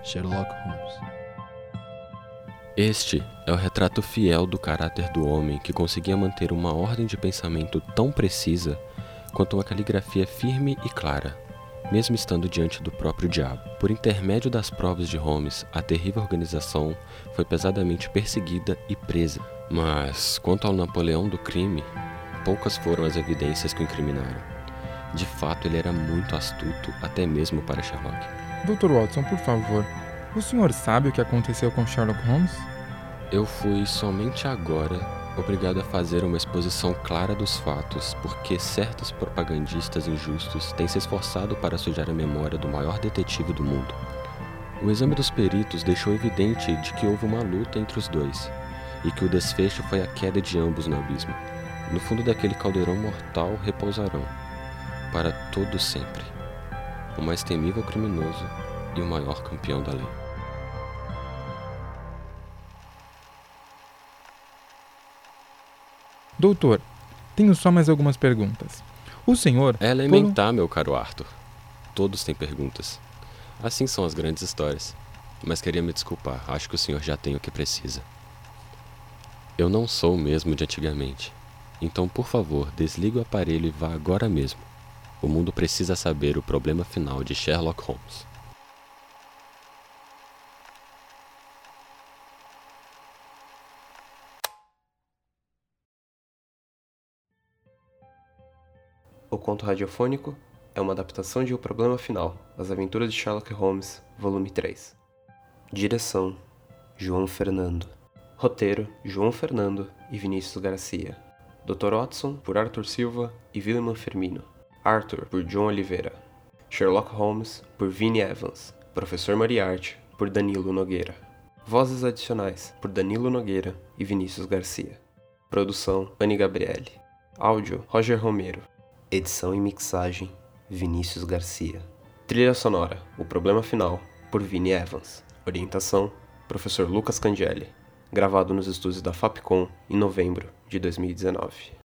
Sherlock 0.04 0.52
Holmes. 0.66 0.94
Este 2.76 3.24
é 3.48 3.52
o 3.52 3.56
retrato 3.56 4.02
fiel 4.02 4.46
do 4.46 4.60
caráter 4.60 5.10
do 5.12 5.26
homem 5.26 5.60
que 5.60 5.72
conseguia 5.72 6.18
manter 6.18 6.52
uma 6.52 6.74
ordem 6.74 7.06
de 7.06 7.16
pensamento 7.16 7.82
tão 7.96 8.12
precisa 8.12 8.78
quanto 9.32 9.56
uma 9.56 9.64
caligrafia 9.64 10.28
firme 10.28 10.78
e 10.84 10.90
clara, 10.90 11.38
mesmo 11.92 12.16
estando 12.16 12.50
diante 12.50 12.84
do 12.84 12.92
próprio 12.92 13.30
diabo. 13.30 13.62
Por 13.80 13.92
intermédio 13.92 14.50
das 14.50 14.70
provas 14.70 15.08
de 15.08 15.18
Holmes, 15.18 15.66
a 15.72 15.82
terrível 15.82 16.22
organização 16.22 16.98
foi 17.34 17.46
pesadamente 17.46 18.10
perseguida 18.10 18.78
e 18.90 18.96
presa. 18.96 19.40
Mas, 19.70 20.38
quanto 20.38 20.68
ao 20.68 20.74
Napoleão 20.74 21.30
do 21.30 21.38
crime, 21.38 21.84
poucas 22.44 22.78
foram 22.78 23.06
as 23.06 23.16
evidências 23.16 23.74
que 23.74 23.82
o 23.82 23.84
incriminaram. 23.84 24.42
De 25.14 25.26
fato, 25.26 25.68
ele 25.68 25.78
era 25.78 25.94
muito 25.94 26.36
astuto, 26.36 26.94
até 27.02 27.26
mesmo 27.26 27.62
para 27.62 27.82
Sherlock. 27.82 28.43
Dr. 28.66 28.92
Watson, 28.92 29.24
por 29.24 29.38
favor, 29.40 29.86
o 30.36 30.42
senhor 30.42 30.72
sabe 30.72 31.10
o 31.10 31.12
que 31.12 31.20
aconteceu 31.20 31.70
com 31.72 31.86
Sherlock 31.86 32.20
Holmes? 32.26 32.52
Eu 33.32 33.46
fui 33.46 33.86
somente 33.86 34.48
agora 34.48 35.00
obrigado 35.38 35.82
a 35.82 35.84
fazer 35.84 36.24
uma 36.24 36.38
exposição 36.38 36.94
clara 37.04 37.36
dos 37.36 37.58
fatos, 37.58 38.14
porque 38.22 38.58
certos 38.60 39.12
propagandistas 39.12 40.08
injustos 40.08 40.72
têm 40.74 40.88
se 40.88 40.98
esforçado 40.98 41.56
para 41.58 41.78
sujar 41.78 42.10
a 42.10 42.14
memória 42.14 42.58
do 42.58 42.70
maior 42.70 43.00
detetive 43.00 43.52
do 43.52 43.64
mundo. 43.64 43.94
O 44.82 44.90
exame 44.90 45.16
dos 45.16 45.30
peritos 45.30 45.84
deixou 45.84 46.14
evidente 46.14 46.74
de 46.78 46.94
que 46.94 47.06
houve 47.06 47.26
uma 47.26 47.42
luta 47.42 47.80
entre 47.80 48.00
os 48.00 48.08
dois, 48.08 48.50
e 49.04 49.12
que 49.12 49.26
o 49.26 49.30
desfecho 49.30 49.84
foi 49.84 50.02
a 50.02 50.08
queda 50.08 50.42
de 50.42 50.58
ambos 50.58 50.88
no 50.88 50.98
abismo. 50.98 51.34
No 51.92 52.00
fundo 52.00 52.24
daquele 52.24 52.56
caldeirão 52.56 52.96
mortal 52.96 53.60
repousarão, 53.64 54.24
para 55.12 55.32
todo 55.52 55.78
sempre, 55.78 56.33
o 57.18 57.22
mais 57.22 57.44
temível 57.44 57.84
criminoso 57.84 58.46
e 58.96 59.02
o 59.02 59.06
maior 59.06 59.42
campeão 59.44 59.82
da 59.82 59.92
lei. 59.92 60.08
Doutor, 66.38 66.82
tenho 67.36 67.56
só 67.56 67.72
mais 67.72 67.88
algumas 67.88 68.18
perguntas. 68.18 68.84
O 69.26 69.36
senhor. 69.36 69.78
É 69.80 69.92
elementar, 69.92 70.52
meu 70.52 70.68
caro 70.68 70.96
Arthur. 70.96 71.28
Todos 71.96 72.24
têm 72.24 72.36
perguntas. 72.36 73.00
Assim 73.64 73.88
são 73.88 74.04
as 74.04 74.14
grandes 74.14 74.44
histórias. 74.44 74.96
Mas 75.46 75.62
queria 75.62 75.82
me 75.82 75.94
desculpar, 75.94 76.44
acho 76.48 76.68
que 76.70 76.76
o 76.76 76.78
senhor 76.78 77.02
já 77.02 77.16
tem 77.16 77.36
o 77.36 77.40
que 77.40 77.52
precisa. 77.52 78.02
Eu 79.58 79.70
não 79.70 79.88
sou 79.88 80.16
o 80.16 80.18
mesmo 80.18 80.56
de 80.56 80.64
antigamente. 80.64 81.32
Então, 81.82 82.08
por 82.08 82.28
favor, 82.28 82.72
desligue 82.76 83.20
o 83.20 83.22
aparelho 83.22 83.68
e 83.68 83.72
vá 83.72 83.94
agora 83.94 84.28
mesmo. 84.28 84.60
O 85.24 85.28
mundo 85.30 85.54
precisa 85.54 85.96
saber 85.96 86.38
o 86.38 86.44
problema 86.44 86.84
final 86.84 87.24
de 87.24 87.34
Sherlock 87.34 87.82
Holmes. 87.82 88.28
O 99.32 99.38
conto 99.38 99.66
radiofônico 99.66 100.36
é 100.76 100.82
uma 100.82 100.92
adaptação 100.92 101.46
de 101.46 101.54
O 101.54 101.58
Problema 101.58 101.98
Final, 101.98 102.38
As 102.58 102.70
Aventuras 102.70 103.14
de 103.14 103.18
Sherlock 103.18 103.54
Holmes, 103.54 104.04
volume 104.20 104.52
3. 104.52 104.94
Direção: 105.72 106.36
João 106.98 107.28
Fernando. 107.28 107.88
Roteiro: 108.36 108.90
João 109.06 109.32
Fernando 109.32 109.90
e 110.12 110.18
Vinícius 110.18 110.62
Garcia. 110.62 111.18
Dr. 111.66 111.94
Watson 111.94 112.36
por 112.36 112.58
Arthur 112.58 112.86
Silva 112.86 113.34
e 113.54 113.60
William 113.62 113.96
Firmino. 113.96 114.53
Arthur 114.84 115.26
por 115.28 115.44
John 115.44 115.68
Oliveira. 115.68 116.12
Sherlock 116.70 117.14
Holmes 117.16 117.64
por 117.78 117.90
Vinnie 117.90 118.22
Evans. 118.22 118.74
Professor 118.94 119.36
Moriarty 119.36 119.98
por 120.18 120.30
Danilo 120.30 120.74
Nogueira. 120.74 121.16
Vozes 121.66 122.04
adicionais 122.04 122.76
por 122.82 122.92
Danilo 122.92 123.30
Nogueira 123.30 123.74
e 123.98 124.04
Vinícius 124.04 124.46
Garcia. 124.46 125.00
Produção: 125.50 126.12
Anne 126.20 126.36
Gabriele. 126.36 126.92
Áudio: 127.38 127.86
Roger 127.88 128.20
Romero. 128.20 128.62
Edição 129.10 129.56
e 129.56 129.60
mixagem: 129.60 130.30
Vinícius 130.70 131.24
Garcia. 131.24 131.82
Trilha 132.28 132.54
sonora: 132.54 133.02
O 133.18 133.24
Problema 133.24 133.64
Final, 133.64 134.02
por 134.30 134.44
Vini 134.44 134.72
Evans. 134.72 135.24
Orientação: 135.46 136.12
Professor 136.48 136.90
Lucas 136.90 137.20
Cangelli. 137.20 137.68
Gravado 138.12 138.54
nos 138.54 138.68
estúdios 138.68 139.02
da 139.02 139.14
Fapcom 139.14 139.70
em 139.90 139.96
novembro 139.96 140.50
de 140.68 140.78
2019. 140.78 141.74